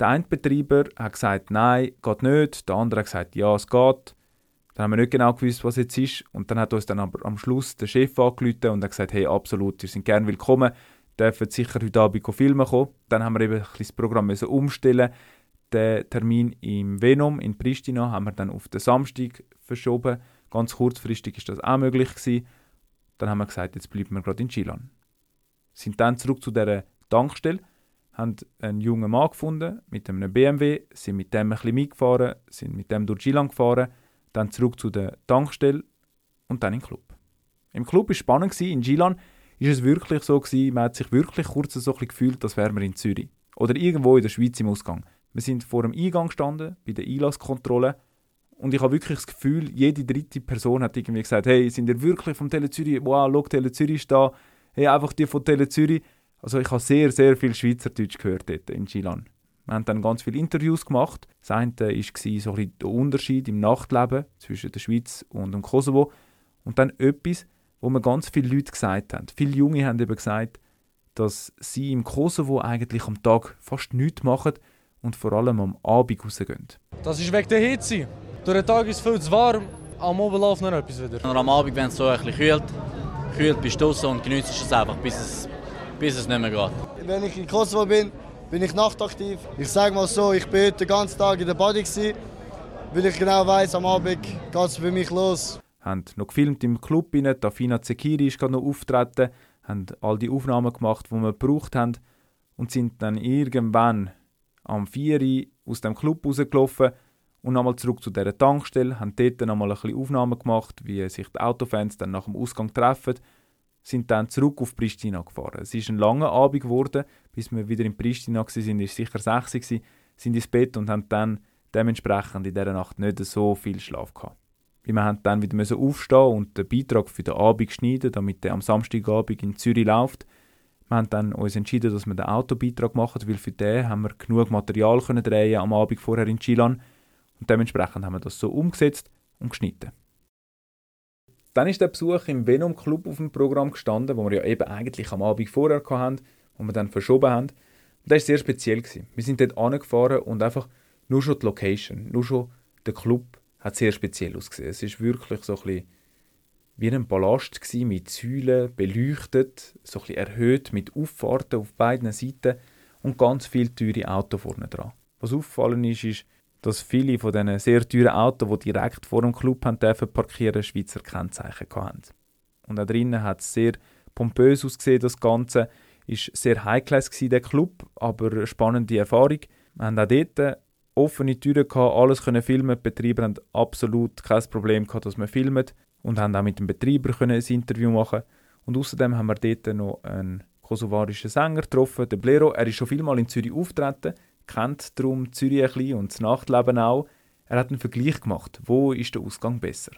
Der 0.00 0.08
eine 0.08 0.24
Betreiber 0.24 0.84
hat 0.96 1.12
gesagt, 1.12 1.50
nein, 1.50 1.92
geht 2.02 2.22
nicht. 2.22 2.68
Der 2.68 2.76
andere 2.76 3.00
hat 3.00 3.06
gesagt, 3.06 3.36
ja, 3.36 3.54
es 3.54 3.66
geht. 3.66 4.14
Dann 4.74 4.84
haben 4.84 4.92
wir 4.92 4.96
nicht 4.98 5.10
genau 5.10 5.34
gewusst, 5.34 5.64
was 5.64 5.76
jetzt 5.76 5.98
ist. 5.98 6.24
Und 6.32 6.50
dann 6.50 6.58
hat 6.58 6.72
uns 6.72 6.86
dann 6.86 6.98
am 6.98 7.38
Schluss 7.38 7.76
der 7.76 7.86
Chef 7.86 8.18
angerufen 8.18 8.70
und 8.70 8.82
hat 8.82 8.90
gesagt, 8.90 9.12
hey, 9.12 9.26
absolut, 9.26 9.82
ihr 9.82 9.88
seid 9.88 10.04
gerne 10.04 10.26
willkommen, 10.26 10.72
dürfen 11.18 11.50
sicher 11.50 11.80
heute 11.82 12.00
Abend 12.00 12.34
filmen 12.34 12.66
kommen. 12.66 12.88
Dann 13.08 13.22
haben 13.22 13.34
wir 13.34 13.42
eben 13.42 13.60
ein 13.60 13.66
das 13.76 13.92
Programm 13.92 14.26
müssen 14.26 14.48
umstellen. 14.48 15.12
Den 15.72 16.08
Termin 16.08 16.56
im 16.60 17.00
Venom 17.00 17.40
in 17.40 17.56
Pristina 17.56 18.10
haben 18.10 18.24
wir 18.24 18.32
dann 18.32 18.50
auf 18.50 18.68
den 18.68 18.80
Samstag 18.80 19.44
verschoben. 19.58 20.20
Ganz 20.50 20.76
kurzfristig 20.76 21.38
ist 21.38 21.48
das 21.48 21.60
auch 21.60 21.78
möglich 21.78 22.14
gewesen. 22.14 22.46
Dann 23.18 23.28
haben 23.28 23.38
wir 23.38 23.46
gesagt, 23.46 23.74
jetzt 23.74 23.90
bleiben 23.90 24.14
wir 24.14 24.22
gerade 24.22 24.42
in 24.42 24.48
Chilan. 24.48 24.90
Sind 25.74 26.00
dann 26.00 26.16
zurück 26.16 26.42
zu 26.42 26.50
der 26.50 26.84
Tankstelle, 27.08 27.60
haben 28.12 28.36
einen 28.60 28.80
jungen 28.80 29.10
Mann 29.10 29.30
gefunden 29.30 29.80
mit 29.88 30.08
einem 30.08 30.32
BMW, 30.32 30.82
sind 30.92 31.16
mit 31.16 31.32
dem 31.32 31.52
ein 31.52 31.56
bisschen 31.56 31.74
mitgefahren, 31.74 32.34
sind 32.48 32.74
mit 32.74 32.90
dem 32.90 33.06
durch 33.06 33.20
Chilan 33.20 33.48
gefahren 33.48 33.88
dann 34.32 34.50
zurück 34.50 34.78
zu 34.78 34.90
der 34.90 35.18
Tankstelle 35.26 35.84
und 36.48 36.62
dann 36.62 36.74
im 36.74 36.82
Club. 36.82 37.02
Im 37.72 37.84
Club 37.84 38.08
war 38.08 38.12
es 38.12 38.18
spannend, 38.18 38.60
in 38.60 38.80
Gilan 38.80 39.16
ist 39.58 39.78
es 39.78 39.82
wirklich 39.82 40.22
so, 40.24 40.40
gewesen, 40.40 40.74
man 40.74 40.84
hat 40.84 40.96
sich 40.96 41.12
wirklich 41.12 41.46
kurz 41.46 41.74
so 41.74 41.94
ein 41.94 42.08
gefühlt, 42.08 42.42
als 42.42 42.56
wären 42.56 42.74
wir 42.74 42.82
in 42.82 42.96
Zürich. 42.96 43.28
Oder 43.56 43.76
irgendwo 43.76 44.16
in 44.16 44.22
der 44.22 44.28
Schweiz 44.28 44.58
im 44.60 44.68
Ausgang. 44.68 45.04
Wir 45.32 45.42
sind 45.42 45.64
vor 45.64 45.82
dem 45.82 45.92
Eingang 45.92 46.26
gestanden, 46.26 46.76
bei 46.84 46.92
der 46.92 47.06
Einlasskontrolle. 47.06 47.96
Und 48.50 48.74
ich 48.74 48.80
habe 48.80 48.92
wirklich 48.92 49.18
das 49.18 49.26
Gefühl, 49.26 49.70
jede 49.70 50.04
dritte 50.04 50.40
Person 50.40 50.82
hat 50.82 50.96
irgendwie 50.96 51.22
gesagt, 51.22 51.46
hey, 51.46 51.68
sind 51.70 51.88
ihr 51.88 52.00
wirklich 52.02 52.36
vom 52.36 52.50
Tele 52.50 52.70
Zürich? 52.70 53.00
Wow, 53.02 53.30
schau, 53.32 53.42
Tele 53.42 53.72
Zürich 53.72 53.96
ist 53.96 54.10
da. 54.10 54.32
Hey, 54.72 54.86
einfach 54.86 55.12
die 55.12 55.26
von 55.26 55.44
Tele 55.44 55.68
Zürich. 55.68 56.02
Also 56.40 56.58
ich 56.58 56.70
habe 56.70 56.80
sehr, 56.80 57.12
sehr 57.12 57.36
viel 57.36 57.54
Schweizerdeutsch 57.54 58.18
gehört 58.18 58.48
dort 58.48 58.70
in 58.70 58.84
Gilan. 58.84 59.26
Wir 59.72 59.76
haben 59.76 59.84
dann 59.86 60.02
ganz 60.02 60.20
viele 60.20 60.38
Interviews 60.38 60.84
gemacht. 60.84 61.26
Das 61.40 61.50
eine 61.50 61.72
war 61.78 62.40
so 62.40 62.52
ein 62.52 62.72
der 62.78 62.88
Unterschied 62.90 63.48
im 63.48 63.58
Nachtleben 63.58 64.26
zwischen 64.36 64.70
der 64.70 64.80
Schweiz 64.80 65.24
und 65.30 65.52
dem 65.52 65.62
Kosovo. 65.62 66.12
Und 66.62 66.78
dann 66.78 66.92
etwas, 66.98 67.46
wo 67.80 67.88
mir 67.88 68.02
ganz 68.02 68.28
viele 68.28 68.54
Leute 68.54 68.70
gesagt 68.70 69.14
haben. 69.14 69.28
Viele 69.34 69.56
Junge 69.56 69.86
haben 69.86 69.98
eben 69.98 70.14
gesagt, 70.14 70.60
dass 71.14 71.54
sie 71.58 71.90
im 71.90 72.04
Kosovo 72.04 72.60
eigentlich 72.60 73.06
am 73.06 73.22
Tag 73.22 73.56
fast 73.60 73.94
nichts 73.94 74.22
machen 74.22 74.52
und 75.00 75.16
vor 75.16 75.32
allem 75.32 75.58
am 75.58 75.78
Abend 75.82 76.22
rausgehen. 76.22 76.68
Das 77.02 77.18
ist 77.18 77.32
wegen 77.32 77.48
der 77.48 77.60
Hitze. 77.60 78.06
Durch 78.44 78.58
den 78.58 78.66
Tag 78.66 78.86
ist 78.88 78.98
es 78.98 79.02
viel 79.02 79.18
zu 79.22 79.30
warm, 79.30 79.62
am 79.98 80.20
Abend 80.20 80.38
läuft 80.38 80.60
noch 80.60 80.72
etwas 80.72 81.02
wieder. 81.02 81.18
Nur 81.22 81.34
am 81.34 81.48
Abend, 81.48 81.74
wenn 81.74 81.86
es 81.86 81.96
so 81.96 82.08
ein 82.08 82.18
bisschen 82.18 82.34
kühlt, 82.34 82.64
kühlt 83.38 83.62
bist 83.62 83.80
du 83.80 83.88
und 84.06 84.22
genießt 84.22 84.50
es 84.50 84.70
einfach, 84.70 84.96
bis 84.96 85.14
es, 85.14 85.48
bis 85.98 86.18
es 86.18 86.28
nicht 86.28 86.40
mehr 86.40 86.50
geht. 86.50 87.08
Wenn 87.08 87.24
ich 87.24 87.38
in 87.38 87.46
Kosovo 87.46 87.86
bin, 87.86 88.12
bin 88.52 88.62
ich 88.62 88.74
nachtaktiv. 88.74 89.38
Ich 89.56 89.68
sage 89.68 89.94
mal 89.94 90.06
so, 90.06 90.34
ich 90.34 90.46
bin 90.46 90.66
heute 90.66 90.84
den 90.84 90.88
ganzen 90.88 91.16
Tag 91.16 91.40
in 91.40 91.46
der 91.46 91.54
Body, 91.54 91.84
weil 92.92 93.06
ich 93.06 93.18
genau 93.18 93.46
weiß, 93.46 93.74
am 93.76 93.86
Abend 93.86 94.22
geht 94.22 94.54
es 94.54 94.76
für 94.76 94.92
mich 94.92 95.08
los. 95.08 95.58
Haben 95.80 96.04
noch 96.16 96.26
gefilmt 96.26 96.62
im 96.62 96.78
Club, 96.78 97.14
rein. 97.14 97.34
Tafina 97.40 97.80
Zekiri 97.80 98.26
ist 98.26 98.38
gerade 98.38 98.52
noch 98.52 98.62
auftreten, 98.62 99.30
haben 99.62 99.86
all 100.02 100.18
die 100.18 100.28
Aufnahmen 100.28 100.70
gemacht, 100.70 101.06
die 101.10 101.14
wir 101.14 101.32
gebraucht 101.32 101.74
haben 101.74 101.94
und 102.56 102.70
sind 102.70 103.00
dann 103.00 103.16
irgendwann 103.16 104.10
am 104.64 104.86
4 104.86 105.22
Uhr 105.22 105.44
aus 105.64 105.80
dem 105.80 105.94
Club 105.94 106.26
rausgelaufen 106.26 106.90
Und 107.40 107.54
nochmal 107.54 107.76
zurück 107.76 108.02
zu 108.02 108.10
dieser 108.10 108.36
Tankstelle, 108.36 109.00
haben 109.00 109.16
dort 109.16 109.40
nochmal 109.40 109.70
ein 109.70 109.78
bisschen 109.80 109.96
Aufnahmen 109.96 110.38
gemacht, 110.38 110.82
wie 110.84 111.08
sich 111.08 111.28
die 111.28 111.40
Autofans 111.40 111.96
dann 111.96 112.10
nach 112.10 112.26
dem 112.26 112.36
Ausgang 112.36 112.70
treffen, 112.74 113.14
sind 113.82 114.10
dann 114.10 114.28
zurück 114.28 114.60
auf 114.60 114.76
Pristina 114.76 115.22
gefahren. 115.22 115.60
Es 115.62 115.74
ist 115.74 115.88
ein 115.88 115.98
langer 115.98 116.30
Abend 116.30 116.62
geworden, 116.62 117.04
bis 117.32 117.50
wir 117.50 117.68
wieder 117.68 117.84
in 117.84 117.96
Pristina 117.96 118.40
waren, 118.40 118.80
ist 118.80 118.96
sicher 118.96 119.18
6 119.18 119.72
Uhr, 119.72 119.80
sind 120.16 120.34
ins 120.34 120.46
Bett 120.46 120.76
und 120.76 120.88
haben 120.88 121.08
dann 121.08 121.40
dementsprechend 121.74 122.46
in 122.46 122.54
dieser 122.54 122.72
Nacht 122.72 122.98
nicht 122.98 123.18
so 123.24 123.54
viel 123.54 123.80
Schlaf 123.80 124.14
gehabt. 124.14 124.36
Wir 124.84 124.94
haben 125.02 125.22
dann 125.22 125.42
wieder 125.42 125.76
aufstehen 125.76 126.18
und 126.18 126.58
den 126.58 126.68
Beitrag 126.68 127.08
für 127.08 127.22
den 127.22 127.34
Abend 127.34 127.70
schneiden, 127.70 128.12
damit 128.12 128.42
der 128.42 128.52
am 128.52 128.60
Samstagabend 128.60 129.42
in 129.42 129.56
Zürich 129.56 129.86
läuft. 129.86 130.26
Wir 130.88 130.96
haben 130.96 131.10
dann 131.10 131.32
uns 131.32 131.56
entschieden, 131.56 131.92
dass 131.92 132.06
wir 132.06 132.14
den 132.14 132.26
Autobeitrag 132.26 132.94
machen, 132.94 133.22
weil 133.26 133.36
für 133.36 133.52
den 133.52 133.88
haben 133.88 134.02
wir 134.02 134.14
genug 134.18 134.50
Material 134.50 135.00
können 135.00 135.22
drehen 135.22 135.60
am 135.60 135.72
Abend 135.72 136.00
vorher 136.00 136.26
in 136.26 136.38
Chilan 136.38 136.82
und 137.40 137.48
dementsprechend 137.48 138.04
haben 138.04 138.12
wir 138.12 138.20
das 138.20 138.38
so 138.38 138.50
umgesetzt 138.50 139.10
und 139.38 139.50
geschnitten. 139.50 139.92
Dann 141.54 141.68
ist 141.68 141.80
der 141.80 141.88
Besuch 141.88 142.28
im 142.28 142.46
Venom 142.46 142.76
Club 142.76 143.06
auf 143.06 143.18
dem 143.18 143.30
Programm 143.30 143.70
gestanden, 143.70 144.16
wo 144.16 144.28
wir 144.30 144.38
ja 144.38 144.44
eben 144.44 144.62
eigentlich 144.62 145.12
am 145.12 145.22
Abend 145.22 145.50
vorher 145.50 145.82
hatten, 145.84 146.20
wo 146.56 146.64
wir 146.64 146.72
dann 146.72 146.88
verschoben 146.88 147.30
haben. 147.30 147.46
Und 147.48 148.10
das 148.10 148.22
war 148.22 148.26
sehr 148.26 148.38
speziell. 148.38 148.82
Gewesen. 148.82 149.06
Wir 149.14 149.24
sind 149.24 149.40
dort 149.40 149.58
angefahren 149.58 150.20
und 150.20 150.42
einfach 150.42 150.68
nur 151.08 151.22
schon 151.22 151.38
die 151.38 151.46
Location, 151.46 152.08
nur 152.10 152.24
schon 152.24 152.50
der 152.86 152.94
Club 152.94 153.24
hat 153.60 153.76
sehr 153.76 153.92
speziell 153.92 154.36
ausgesehen. 154.36 154.70
Es 154.70 154.82
ist 154.82 155.00
wirklich 155.00 155.44
so 155.44 155.54
ein 155.54 155.62
bisschen 155.62 155.86
wie 156.76 156.90
ein 156.90 157.06
Palast 157.06 157.60
gewesen, 157.60 157.88
mit 157.88 158.08
Säulen, 158.10 158.74
beleuchtet, 158.74 159.78
so 159.84 160.00
ein 160.00 160.06
bisschen 160.06 160.16
erhöht, 160.16 160.72
mit 160.72 160.96
Auffahrten 160.96 161.60
auf 161.60 161.72
beiden 161.74 162.10
Seiten 162.12 162.58
und 163.02 163.18
ganz 163.18 163.46
viele 163.46 163.74
teure 163.74 164.08
Autos 164.08 164.40
vorne 164.40 164.68
dran. 164.68 164.92
Was 165.20 165.32
auffallen 165.32 165.84
ist, 165.84 166.02
ist, 166.02 166.24
dass 166.62 166.80
viele 166.80 167.18
von 167.18 167.32
diesen 167.32 167.58
sehr 167.58 167.86
teuren 167.86 168.08
Autos, 168.08 168.58
die 168.60 168.72
direkt 168.72 169.04
vor 169.04 169.22
dem 169.22 169.32
Club 169.32 169.64
haben 169.66 169.78
dürfen 169.78 170.12
parkieren, 170.12 170.62
Schweizer 170.62 171.00
Kennzeichen 171.00 171.66
hatten. 171.74 172.02
Und 172.68 172.76
da 172.76 172.84
drinnen 172.84 173.22
hat 173.22 173.40
es 173.40 173.52
sehr 173.52 173.72
pompös 174.14 174.64
ausgesehen, 174.64 175.00
das 175.00 175.18
Ganze. 175.18 175.68
Ist 176.06 176.36
sehr 176.36 176.64
high-class 176.64 177.10
der 177.10 177.40
Club, 177.40 177.84
aber 177.96 178.32
eine 178.32 178.46
spannende 178.46 178.98
Erfahrung. 178.98 179.38
Wir 179.74 179.86
haben 179.86 179.98
auch 179.98 180.06
dort 180.06 180.58
offene 180.94 181.38
Türen 181.38 181.68
gehabt, 181.68 181.96
alles 181.96 182.22
können 182.22 182.42
filmen. 182.42 182.76
Die 182.76 182.90
Betreiber 182.90 183.22
haben 183.22 183.34
absolut 183.52 184.22
kein 184.22 184.42
Problem 184.50 184.86
gehabt, 184.86 185.06
dass 185.06 185.16
wir 185.16 185.28
filmen 185.28 185.64
und 186.02 186.18
haben 186.18 186.34
auch 186.34 186.42
mit 186.42 186.58
dem 186.58 186.66
Betreiber 186.66 187.12
können 187.12 187.40
ein 187.40 187.54
Interview 187.54 187.90
machen. 187.90 188.22
Und 188.64 188.76
außerdem 188.76 189.16
haben 189.16 189.26
wir 189.26 189.34
dort 189.34 189.74
noch 189.74 190.02
einen 190.02 190.44
kosovarischen 190.60 191.30
Sänger 191.30 191.62
getroffen, 191.62 192.08
den 192.08 192.20
Blero. 192.20 192.52
Er 192.52 192.66
ist 192.66 192.76
schon 192.76 192.86
vielmal 192.86 193.18
in 193.18 193.28
Zürich 193.28 193.52
auftreten, 193.52 194.14
kennt 194.46 194.98
darum 194.98 195.32
Zürich 195.32 195.62
ein 195.62 195.72
bisschen 195.72 195.98
und 195.98 196.12
das 196.12 196.20
Nachtleben 196.20 196.78
auch. 196.78 197.06
Er 197.46 197.58
hat 197.58 197.68
einen 197.70 197.78
Vergleich 197.78 198.20
gemacht. 198.20 198.60
Wo 198.64 198.92
ist 198.92 199.14
der 199.14 199.22
Ausgang 199.22 199.60
besser? 199.60 199.92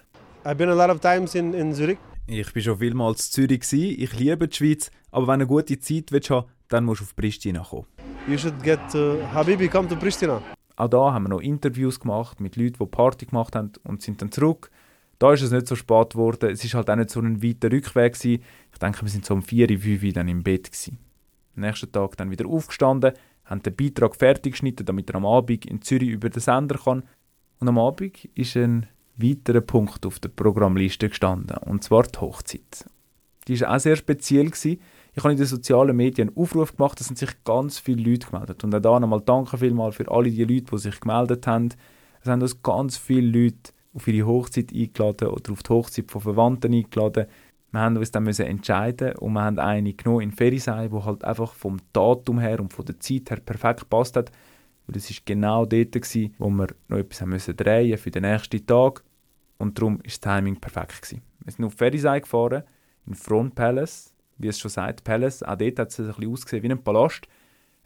I've 0.44 0.56
been 0.56 0.68
a 0.68 0.74
lot 0.74 0.90
of 0.90 1.00
times 1.00 1.34
in, 1.34 1.54
in 1.54 1.72
Zurich. 1.72 1.98
Ich 2.26 2.54
war 2.54 2.62
schon 2.62 2.78
vielmals 2.78 3.26
in 3.26 3.32
Zürich. 3.32 3.60
Gewesen. 3.60 4.02
Ich 4.02 4.18
liebe 4.18 4.48
die 4.48 4.56
Schweiz, 4.56 4.90
aber 5.10 5.28
wenn 5.28 5.40
du 5.40 5.44
eine 5.44 5.46
gute 5.46 5.78
Zeit 5.78 6.10
willst, 6.10 6.32
dann 6.68 6.84
musst 6.84 7.00
du 7.00 7.04
auf 7.04 7.14
Pristina 7.14 7.62
kommen. 7.62 7.86
You 8.26 8.38
should 8.38 8.62
get 8.62 8.80
uh, 8.94 9.22
Habibi, 9.32 9.68
come 9.68 9.88
to 9.88 9.96
Pristina. 9.96 10.42
Auch 10.76 10.88
da 10.88 11.12
haben 11.12 11.24
wir 11.24 11.28
noch 11.28 11.40
Interviews 11.40 12.00
gemacht 12.00 12.40
mit 12.40 12.56
Leuten, 12.56 12.78
die 12.80 12.86
Party 12.86 13.26
gemacht 13.26 13.54
haben 13.54 13.72
und 13.84 14.02
sind 14.02 14.20
dann 14.20 14.32
zurück. 14.32 14.70
Da 15.18 15.32
ist 15.32 15.42
es 15.42 15.52
nicht 15.52 15.68
so 15.68 15.76
spät 15.76 16.10
geworden. 16.10 16.50
Es 16.50 16.64
ist 16.64 16.74
halt 16.74 16.90
auch 16.90 16.96
nicht 16.96 17.10
so 17.10 17.20
ein 17.20 17.42
weiter 17.42 17.70
Rückweg 17.70 18.14
gewesen. 18.14 18.42
Ich 18.72 18.78
denke, 18.78 19.02
wir 19.02 19.08
sind 19.08 19.24
so 19.24 19.34
um 19.34 19.42
4, 19.42 19.68
5 19.68 20.02
Uhr 20.02 20.12
dann 20.12 20.28
im 20.28 20.42
Bett 20.42 20.72
gewesen. 20.72 20.98
Am 21.56 21.62
nächsten 21.62 21.92
Tag 21.92 22.16
dann 22.16 22.30
wieder 22.30 22.46
aufgestanden, 22.46 23.12
haben 23.44 23.62
den 23.62 23.76
Beitrag 23.76 24.16
fertig 24.16 24.52
geschnitten, 24.52 24.86
damit 24.86 25.10
er 25.10 25.16
am 25.16 25.26
Abend 25.26 25.66
in 25.66 25.82
Zürich 25.82 26.10
über 26.10 26.30
den 26.30 26.40
Sender 26.40 26.78
kann. 26.78 27.02
Und 27.60 27.68
am 27.68 27.78
Abend 27.78 28.24
ist 28.34 28.56
ein 28.56 28.86
weiterer 29.16 29.60
Punkt 29.60 30.04
auf 30.06 30.18
der 30.18 30.28
Programmliste 30.30 31.08
gestanden, 31.08 31.56
und 31.58 31.84
zwar 31.84 32.04
die 32.04 32.18
Hochzeit. 32.20 32.84
Die 33.46 33.60
war 33.60 33.76
auch 33.76 33.80
sehr 33.80 33.96
speziell. 33.96 34.46
Gewesen. 34.46 34.80
Ich 35.16 35.22
habe 35.22 35.32
in 35.32 35.38
den 35.38 35.46
sozialen 35.46 35.96
Medien 35.96 36.28
einen 36.28 36.36
Aufruf 36.36 36.76
gemacht, 36.76 36.98
da 36.98 37.04
sind 37.04 37.18
sich 37.18 37.30
ganz 37.44 37.78
viele 37.78 38.10
Leute 38.10 38.26
gemeldet. 38.28 38.64
Und 38.64 38.74
auch 38.74 38.80
da 38.80 38.98
nochmal 38.98 39.22
danke 39.24 39.58
vielmals 39.58 39.96
für 39.96 40.10
alle 40.10 40.30
die 40.30 40.44
Leute, 40.44 40.66
die 40.72 40.78
sich 40.78 40.98
gemeldet 40.98 41.46
haben. 41.46 41.68
Es 42.20 42.28
haben 42.28 42.42
uns 42.42 42.62
ganz 42.62 42.96
viele 42.96 43.44
Leute 43.44 43.72
auf 43.92 44.08
ihre 44.08 44.26
Hochzeit 44.26 44.72
eingeladen 44.72 45.28
oder 45.28 45.52
auf 45.52 45.62
die 45.62 45.68
Hochzeit 45.68 46.10
von 46.10 46.20
Verwandten 46.22 46.74
eingeladen. 46.74 47.26
Wir 47.74 47.80
haben 47.80 47.96
uns 47.96 48.10
dann 48.10 48.24
müssen 48.24 48.46
entscheiden 48.46 49.16
und 49.16 49.32
wir 49.32 49.42
haben 49.42 49.58
eine 49.58 49.92
genommen 49.92 50.22
in 50.22 50.32
Ferisei, 50.32 50.90
wo 50.90 51.04
halt 51.04 51.24
einfach 51.24 51.54
vom 51.54 51.78
Datum 51.92 52.38
her 52.38 52.60
und 52.60 52.72
von 52.72 52.84
der 52.84 53.00
Zeit 53.00 53.30
her 53.30 53.40
perfekt 53.44 53.80
gepasst 53.80 54.16
hat. 54.16 54.30
Weil 54.86 54.96
es 54.96 55.10
ist 55.10 55.26
genau 55.26 55.64
dort 55.66 55.92
gewesen, 55.92 56.34
wo 56.38 56.50
wir 56.50 56.68
noch 56.88 56.98
etwas 56.98 57.20
haben 57.20 57.30
müssen 57.30 57.56
drehen 57.56 57.98
für 57.98 58.10
den 58.10 58.22
nächsten 58.22 58.64
Tag 58.66 59.02
und 59.58 59.78
darum 59.78 59.98
war 59.98 60.04
das 60.04 60.20
Timing 60.20 60.56
perfekt 60.56 61.02
gewesen. 61.02 61.22
Wir 61.44 61.52
sind 61.52 61.64
auf 61.64 61.74
Ferisei 61.74 62.20
gefahren, 62.20 62.62
in 63.06 63.14
Front 63.14 63.54
Palace 63.54 64.14
wie 64.38 64.48
es 64.48 64.58
schon 64.58 64.70
sagt, 64.70 65.04
Palace. 65.04 65.42
Auch 65.42 65.56
dort 65.56 65.78
hat 65.78 65.88
es 65.88 66.00
ein 66.00 66.06
bisschen 66.06 66.32
ausgesehen 66.32 66.62
wie 66.62 66.70
ein 66.70 66.82
Palast. 66.82 67.26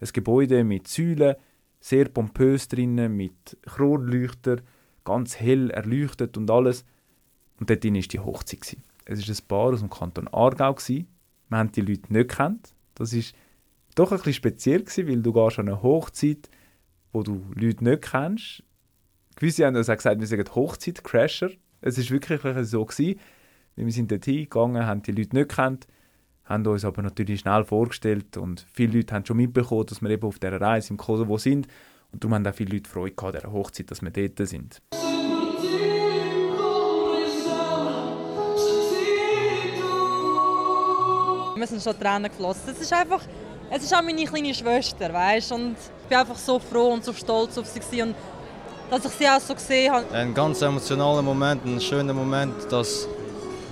Ein 0.01 0.09
Gebäude 0.12 0.64
mit 0.64 0.88
Säulen, 0.88 1.37
sehr 1.81 2.09
pompös 2.09 2.68
drinnen, 2.68 3.16
mit 3.16 3.57
Kronleuchter, 3.62 4.59
ganz 5.05 5.38
hell 5.38 5.70
erleuchtet 5.70 6.37
und 6.37 6.51
alles. 6.51 6.85
Und 7.59 7.70
dort 7.70 7.85
war 7.85 7.90
die 7.90 8.20
Hochzeit. 8.20 8.77
Es 9.09 9.27
war 9.27 9.35
ein 9.35 9.49
Paar 9.49 9.73
aus 9.73 9.81
dem 9.81 9.90
Kanton 9.90 10.29
Aargau. 10.29 10.77
Wir 10.87 11.07
haben 11.51 11.73
die 11.73 11.81
Leute 11.81 12.12
nicht 12.12 12.29
gekannt. 12.29 12.75
Das 12.94 13.14
war 13.14 13.23
doch 13.94 14.12
ein 14.12 14.18
bisschen 14.18 14.35
speziell, 14.35 14.85
weil 14.87 15.23
du 15.23 15.33
gehst 15.33 15.59
an 15.59 15.68
eine 15.68 15.83
Hochzeit, 15.83 16.51
wo 17.12 17.23
du 17.23 17.42
Leute 17.55 17.85
nicht 17.85 18.03
kennst. 18.03 18.62
Gewisse 19.37 19.66
haben 19.66 19.77
uns 19.77 19.88
auch 19.88 19.97
gesagt, 19.97 20.21
wir 20.21 20.27
sind 20.27 20.55
Hochzeit-Crasher. 20.55 21.51
Es 21.81 21.97
war 21.99 22.11
wirklich 22.11 22.40
so. 22.66 22.85
Gewesen. 22.85 23.18
Wir 23.77 23.92
sind 23.92 24.11
dort 24.11 24.25
hingegangen, 24.25 24.85
haben 24.87 25.03
die 25.03 25.12
Leute 25.12 25.37
nicht 25.37 25.49
gekannt 25.49 25.87
haben 26.49 26.66
uns 26.66 26.85
aber 26.85 27.03
natürlich 27.03 27.40
schnell 27.40 27.64
vorgestellt 27.64 28.37
und 28.37 28.66
viele 28.73 28.97
Leute 28.97 29.14
haben 29.14 29.27
schon 29.27 29.37
mitbekommen, 29.37 29.87
dass 29.87 30.01
wir 30.01 30.11
eben 30.11 30.27
auf 30.27 30.38
dieser 30.38 30.61
Reise 30.61 30.90
im 30.90 30.97
Kosovo 30.97 31.37
sind 31.37 31.68
und 32.11 32.25
darum 32.25 32.35
haben 32.35 32.47
auch 32.47 32.55
viele 32.55 32.77
Leute 32.77 32.88
Freude 32.88 33.23
an 33.23 33.33
dieser 33.33 33.53
Hochzeit, 33.53 33.90
dass 33.90 34.01
wir 34.01 34.11
dort 34.11 34.49
sind. 34.49 34.81
Wir 41.59 41.66
sind 41.66 41.83
schon 41.83 41.99
Tränen 41.99 42.31
geflossen. 42.31 42.73
Es 42.73 42.81
ist 42.81 42.92
einfach, 42.92 43.23
es 43.71 43.83
ist 43.83 43.94
auch 43.94 44.03
meine 44.03 44.25
kleine 44.25 44.55
Schwester, 44.55 45.12
weißt? 45.12 45.53
und 45.53 45.77
ich 46.03 46.09
bin 46.09 46.18
einfach 46.18 46.37
so 46.37 46.59
froh 46.59 46.92
und 46.92 47.05
so 47.05 47.12
stolz 47.12 47.59
auf 47.59 47.66
sie 47.66 48.03
und 48.03 48.14
dass 48.90 49.05
ich 49.05 49.12
sie 49.12 49.29
auch 49.29 49.40
so 49.40 49.55
gesehen 49.55 49.92
habe. 49.92 50.11
Ein 50.12 50.33
ganz 50.33 50.62
emotionaler 50.62 51.21
Moment, 51.21 51.64
ein 51.66 51.81
schöner 51.81 52.14
Moment, 52.14 52.55
dass 52.71 53.07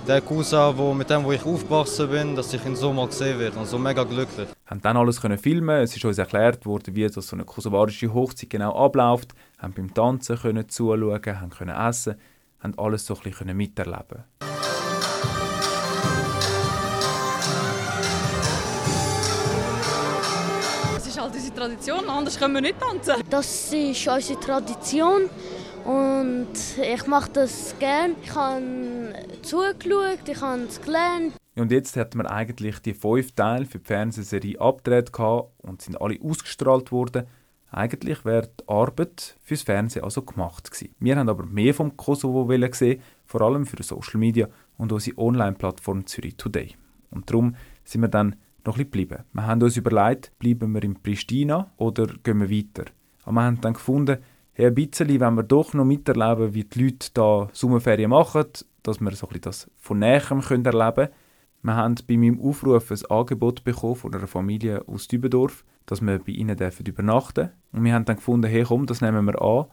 der 0.07 0.21
Cousin, 0.21 0.77
wo, 0.77 0.93
mit 0.93 1.09
dem 1.09 1.23
wo 1.23 1.31
ich 1.31 1.43
aufgewachsen 1.43 2.09
bin, 2.09 2.35
dass 2.35 2.53
ich 2.53 2.63
ihn 2.65 2.75
so 2.75 2.93
mal 2.93 3.07
gesehen 3.07 3.39
werde. 3.39 3.57
Also 3.59 3.77
mega 3.77 4.03
glücklich. 4.03 4.47
Wir 4.47 4.71
haben 4.71 4.81
dann 4.81 4.97
alles 4.97 5.19
können 5.19 5.37
filmen. 5.37 5.81
Es 5.81 5.95
ist 5.95 6.05
uns 6.05 6.17
erklärt 6.17 6.65
worden, 6.65 6.95
wie 6.95 7.09
so 7.09 7.21
eine 7.35 7.43
kosovarische 7.43 8.13
Hochzeit 8.13 8.49
genau 8.49 8.73
abläuft. 8.75 9.33
Wir 9.57 9.63
haben 9.63 9.73
beim 9.73 9.93
Tanzen 9.93 10.37
können 10.37 10.69
zuschauen, 10.69 11.25
haben 11.25 11.49
können 11.49 11.75
essen, 11.75 12.15
haben 12.61 12.77
alles 12.77 13.05
so 13.05 13.15
ein 13.15 13.21
bisschen 13.21 13.57
miterleben. 13.57 14.23
Unsere 21.37 21.55
Tradition, 21.55 22.09
anders 22.09 22.39
können 22.39 22.55
wir 22.55 22.61
nicht 22.61 22.79
tanzen. 22.79 23.23
Das 23.29 23.71
ist 23.71 24.07
unsere 24.07 24.39
Tradition. 24.39 25.29
Und 25.85 26.47
ich 26.81 27.07
mache 27.07 27.29
das 27.31 27.75
gerne. 27.79 28.15
Ich 28.23 28.33
habe 28.33 28.61
zugeschaut, 29.43 30.27
ich 30.27 30.41
habe 30.41 30.63
es 30.63 30.81
gelernt. 30.81 31.33
Und 31.55 31.71
jetzt 31.71 31.95
hat 31.95 32.15
man 32.15 32.25
eigentlich 32.25 32.79
die 32.79 32.93
fünf 32.93 33.31
Teile 33.33 33.65
für 33.65 33.79
die 33.79 33.85
Fernsehserie 33.85 34.59
abgedreht 34.59 35.11
und 35.59 35.81
sind 35.81 36.01
alle 36.01 36.19
ausgestrahlt 36.21 36.91
worden. 36.91 37.27
Eigentlich 37.69 38.25
wäre 38.25 38.49
die 38.59 38.67
Arbeit 38.67 39.37
fürs 39.41 39.61
Fernsehen 39.61 40.03
also 40.03 40.23
gemacht 40.23 40.71
gewesen. 40.71 40.95
Wir 40.99 41.17
haben 41.17 41.29
aber 41.29 41.45
mehr 41.45 41.73
vom 41.73 41.95
Kosovo 41.97 42.45
gesehen, 42.45 43.01
vor 43.25 43.41
allem 43.41 43.65
für 43.65 43.81
Social 43.83 44.19
Media 44.19 44.47
und 44.77 44.91
unsere 44.91 45.17
Online-Plattform 45.17 46.05
Zürich 46.05 46.35
Today. 46.37 46.75
Und 47.11 47.29
darum 47.29 47.55
sind 47.83 48.01
wir 48.01 48.07
dann 48.07 48.35
noch 48.65 48.77
ein 48.77 48.83
geblieben. 48.83 49.23
Wir 49.33 49.45
haben 49.45 49.61
uns 49.61 49.77
überlegt, 49.77 50.31
bleiben 50.39 50.73
wir 50.73 50.83
in 50.83 51.01
Pristina 51.01 51.71
oder 51.77 52.07
gehen 52.23 52.39
wir 52.39 52.49
weiter. 52.49 52.91
Aber 53.23 53.35
wir 53.35 53.43
haben 53.43 53.61
dann 53.61 53.73
gefunden, 53.73 54.17
hey, 54.53 54.67
ein 54.67 54.75
bisschen 54.75 55.19
wenn 55.19 55.35
wir 55.35 55.43
doch 55.43 55.73
noch 55.73 55.85
miterleben, 55.85 56.53
wie 56.53 56.63
die 56.63 56.83
Leute 56.83 57.09
da 57.13 57.47
Sommerferien 57.53 58.09
machen, 58.09 58.45
dass 58.83 58.99
wir 58.99 59.11
so 59.11 59.27
ein 59.29 59.41
das 59.41 59.69
von 59.77 59.99
Näherem 59.99 60.41
erleben 60.41 60.63
können. 60.63 61.09
Wir 61.63 61.75
haben 61.75 61.95
bei 62.07 62.17
meinem 62.17 62.39
Aufruf 62.39 62.91
ein 62.91 63.05
Angebot 63.09 63.63
bekommen 63.63 63.95
von 63.95 64.13
einer 64.13 64.27
Familie 64.27 64.87
aus 64.87 65.07
Dübendorf, 65.07 65.65
dass 65.85 66.01
wir 66.01 66.19
bei 66.19 66.31
ihnen 66.31 66.55
dürfen 66.55 66.85
übernachten 66.85 67.49
Und 67.71 67.83
wir 67.83 67.93
haben 67.93 68.05
dann 68.05 68.15
gefunden, 68.15 68.49
hey 68.49 68.63
komm, 68.63 68.85
das 68.85 69.01
nehmen 69.01 69.25
wir 69.25 69.41
an. 69.41 69.65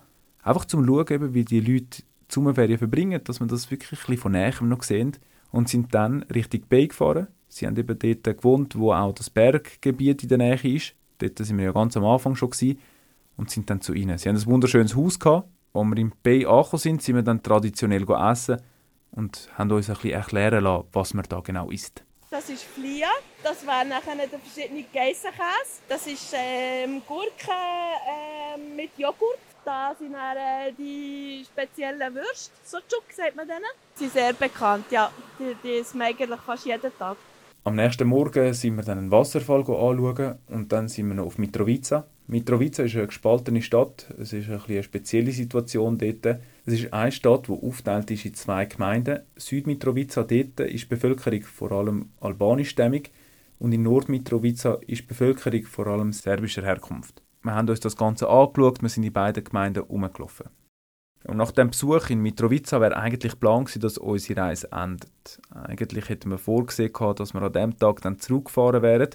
Einfach 0.42 0.64
zum 0.64 0.84
Schauen, 0.84 1.34
wie 1.34 1.44
die 1.44 1.60
Leute 1.60 2.02
die 2.02 2.34
Sommerferien 2.34 2.78
verbringen, 2.78 3.20
dass 3.22 3.40
wir 3.40 3.46
das 3.46 3.70
wirklich 3.70 3.92
ein 3.92 3.98
bisschen 3.98 4.16
von 4.18 4.32
Näherem 4.32 4.68
noch 4.68 4.82
sehen. 4.82 5.12
Und 5.50 5.68
sind 5.68 5.94
dann 5.94 6.24
Richtung 6.24 6.62
Bay 6.68 6.88
gefahren. 6.88 7.28
Sie 7.54 7.68
haben 7.68 7.76
eben 7.76 7.96
dort 7.96 8.36
gewohnt, 8.36 8.76
wo 8.76 8.92
auch 8.92 9.14
das 9.14 9.30
Berggebiet 9.30 10.24
in 10.24 10.28
der 10.28 10.38
Nähe 10.38 10.74
ist. 10.74 10.92
Dort 11.18 11.38
sind 11.38 11.56
wir 11.56 11.66
ja 11.66 11.72
ganz 11.72 11.96
am 11.96 12.04
Anfang 12.04 12.34
schon 12.34 12.50
gewesen 12.50 12.80
und 13.36 13.48
sind 13.48 13.70
dann 13.70 13.80
zu 13.80 13.94
ihnen. 13.94 14.18
Sie 14.18 14.28
haben 14.28 14.34
ein 14.34 14.46
wunderschönes 14.46 14.96
Haus 14.96 15.20
gehabt, 15.20 15.48
Als 15.72 15.86
wir 15.86 15.96
im 15.98 16.12
Bay 16.20 16.44
angekommen 16.46 16.80
sind, 16.80 17.02
sind 17.02 17.14
wir 17.14 17.22
dann 17.22 17.40
traditionell 17.44 18.04
essen 18.32 18.60
und 19.12 19.48
haben 19.56 19.70
uns 19.70 19.88
ein 19.88 19.94
bisschen 19.94 20.10
erklären 20.10 20.64
lassen, 20.64 20.88
was 20.92 21.14
man 21.14 21.24
da 21.28 21.38
genau 21.38 21.70
isst. 21.70 22.02
Das 22.28 22.48
ist 22.48 22.64
Flia, 22.64 23.06
das 23.44 23.64
wäre 23.64 23.86
nachher 23.86 24.16
der 24.16 24.40
verschiedene 24.40 24.84
Geissenkäse. 24.92 25.82
Das 25.88 26.04
ist 26.08 26.34
ähm, 26.36 27.02
Gurke 27.06 27.52
äh, 27.52 28.58
mit 28.74 28.90
Joghurt. 28.98 29.38
Da 29.64 29.94
sind 29.96 30.12
dann, 30.12 30.36
äh, 30.36 30.72
die 30.76 31.46
speziellen 31.46 32.12
Würste, 32.16 32.52
so 32.64 32.78
Chuk 32.78 33.04
sagt 33.12 33.36
man 33.36 33.46
denen. 33.46 33.62
Sie 33.94 34.08
sind 34.08 34.14
sehr 34.14 34.32
bekannt, 34.32 34.86
ja. 34.90 35.12
Die, 35.38 35.54
die 35.62 35.84
man 35.96 36.08
eigentlich 36.08 36.40
fast 36.40 36.66
jeden 36.66 36.98
Tag. 36.98 37.16
Am 37.66 37.76
nächsten 37.76 38.06
Morgen 38.06 38.52
sind 38.52 38.76
wir 38.76 38.84
dann 38.84 38.98
einen 38.98 39.10
Wasserfall 39.10 39.60
anschauen 39.60 40.34
und 40.48 40.70
dann 40.70 40.86
sind 40.86 41.08
wir 41.08 41.14
noch 41.14 41.24
auf 41.24 41.38
Mitrovica. 41.38 42.06
Mitrovica 42.26 42.82
ist 42.82 42.94
eine 42.94 43.06
gespaltene 43.06 43.62
Stadt. 43.62 44.12
Es 44.20 44.34
ist 44.34 44.50
ein 44.50 44.60
eine 44.68 44.82
spezielle 44.82 45.32
Situation 45.32 45.96
dort. 45.96 46.40
Es 46.66 46.74
ist 46.74 46.92
eine 46.92 47.10
Stadt, 47.10 47.48
die 47.48 47.52
aufteilt 47.52 48.10
ist 48.10 48.26
in 48.26 48.34
zwei 48.34 48.66
Gemeinden. 48.66 49.20
Südmitrovica 49.36 50.24
dort 50.24 50.60
ist 50.60 50.82
die 50.82 50.88
Bevölkerung 50.88 51.40
vor 51.44 51.72
allem 51.72 52.10
albanischstämmig 52.20 53.10
und 53.58 53.72
in 53.72 53.82
Nordmitrovica 53.82 54.74
ist 54.86 55.00
die 55.00 55.06
Bevölkerung 55.06 55.64
vor 55.64 55.86
allem 55.86 56.12
serbischer 56.12 56.64
Herkunft. 56.64 57.22
Wir 57.42 57.54
haben 57.54 57.70
uns 57.70 57.80
das 57.80 57.96
Ganze 57.96 58.28
angeschaut, 58.28 58.82
wir 58.82 58.90
sind 58.90 59.04
in 59.04 59.12
beiden 59.14 59.42
Gemeinden 59.42 59.84
herumgelaufen. 59.84 60.50
Und 61.26 61.38
nach 61.38 61.52
dem 61.52 61.70
Besuch 61.70 62.10
in 62.10 62.20
Mitrovica 62.20 62.80
wäre 62.80 62.96
eigentlich 62.96 63.40
Plan 63.40 63.64
gewesen, 63.64 63.80
dass 63.80 63.96
unsere 63.96 64.40
Reise 64.40 64.70
endet. 64.72 65.40
Eigentlich 65.50 66.08
hätten 66.10 66.30
wir 66.30 66.38
vorgesehen, 66.38 66.92
dass 67.16 67.32
wir 67.32 67.42
an 67.42 67.52
diesem 67.52 67.78
Tag 67.78 68.02
dann 68.02 68.18
zurückgefahren 68.18 68.82
wären. 68.82 69.08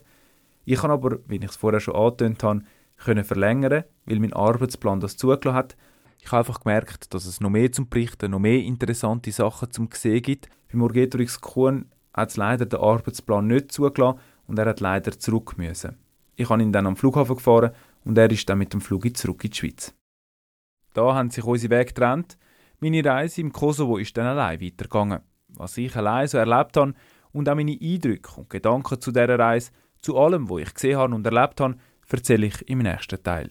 Ich 0.66 0.80
kann 0.80 0.92
aber, 0.92 1.20
wie 1.28 1.38
ich 1.38 1.44
es 1.44 1.56
vorher 1.56 1.80
schon 1.80 1.96
angetönt 1.96 2.44
habe, 2.44 2.62
können 2.98 3.24
verlängern, 3.24 3.84
weil 4.06 4.20
mein 4.20 4.34
Arbeitsplan 4.34 5.00
das 5.00 5.18
zugelassen 5.18 5.54
hat. 5.54 5.78
Ich 6.22 6.32
habe 6.32 6.40
einfach 6.40 6.62
gemerkt, 6.62 7.14
dass 7.14 7.26
es 7.26 7.42
noch 7.42 7.50
mehr 7.50 7.72
zum 7.72 7.90
Berichten, 7.90 8.32
noch 8.32 8.40
mehr 8.40 8.60
interessante 8.60 9.32
Sachen 9.32 9.72
zum 9.72 9.90
Sehen 9.94 10.22
gibt. 10.22 10.50
Bei 10.72 10.78
Morgetorix 10.78 11.40
Kuhn 11.40 11.86
hat 12.14 12.30
es 12.30 12.38
leider 12.38 12.66
den 12.66 12.80
Arbeitsplan 12.80 13.48
nicht 13.48 13.72
zugelassen 13.72 14.20
und 14.48 14.60
er 14.60 14.66
hat 14.66 14.80
leider 14.80 15.18
zurück 15.18 15.58
müssen. 15.58 15.98
Ich 16.36 16.50
habe 16.50 16.62
ihn 16.62 16.74
dann 16.74 16.88
am 16.88 16.98
Flughafen 16.98 17.36
gefahren 17.36 17.72
und 18.04 18.18
er 18.18 18.32
ist 18.32 18.50
dann 18.50 18.58
mit 18.58 18.74
dem 18.74 18.82
Flug 18.82 19.16
zurück 19.16 19.44
in 19.44 19.52
die 19.52 19.58
Schweiz. 19.58 19.94
Da 20.94 21.14
haben 21.14 21.30
sich 21.30 21.44
unsere 21.44 21.72
Wege 21.72 21.86
getrennt. 21.86 22.38
Meine 22.80 23.04
Reise 23.04 23.42
im 23.42 23.52
Kosovo 23.52 23.98
ist 23.98 24.16
dann 24.18 24.26
allein 24.26 24.62
weitergegangen. 24.62 25.22
Was 25.50 25.78
ich 25.78 25.96
allein 25.96 26.28
so 26.28 26.38
erlebt 26.38 26.78
habe 26.78 26.94
und 27.32 27.50
auch 27.50 27.56
meine 27.56 27.78
Eindrücke 27.80 28.40
und 28.40 28.50
Gedanken 28.50 29.02
zu 29.02 29.12
dieser 29.12 29.38
Reise, 29.38 29.72
zu 30.02 30.18
allem, 30.18 30.50
was 30.50 30.62
ich 30.62 30.74
gesehen 30.74 30.98
habe 30.98 31.16
und 31.16 31.26
erlebt 31.26 31.60
habe, 31.60 31.76
erzähle 32.10 32.48
ich 32.48 32.68
im 32.70 32.80
nächsten 32.80 33.22
Teil. 33.22 33.50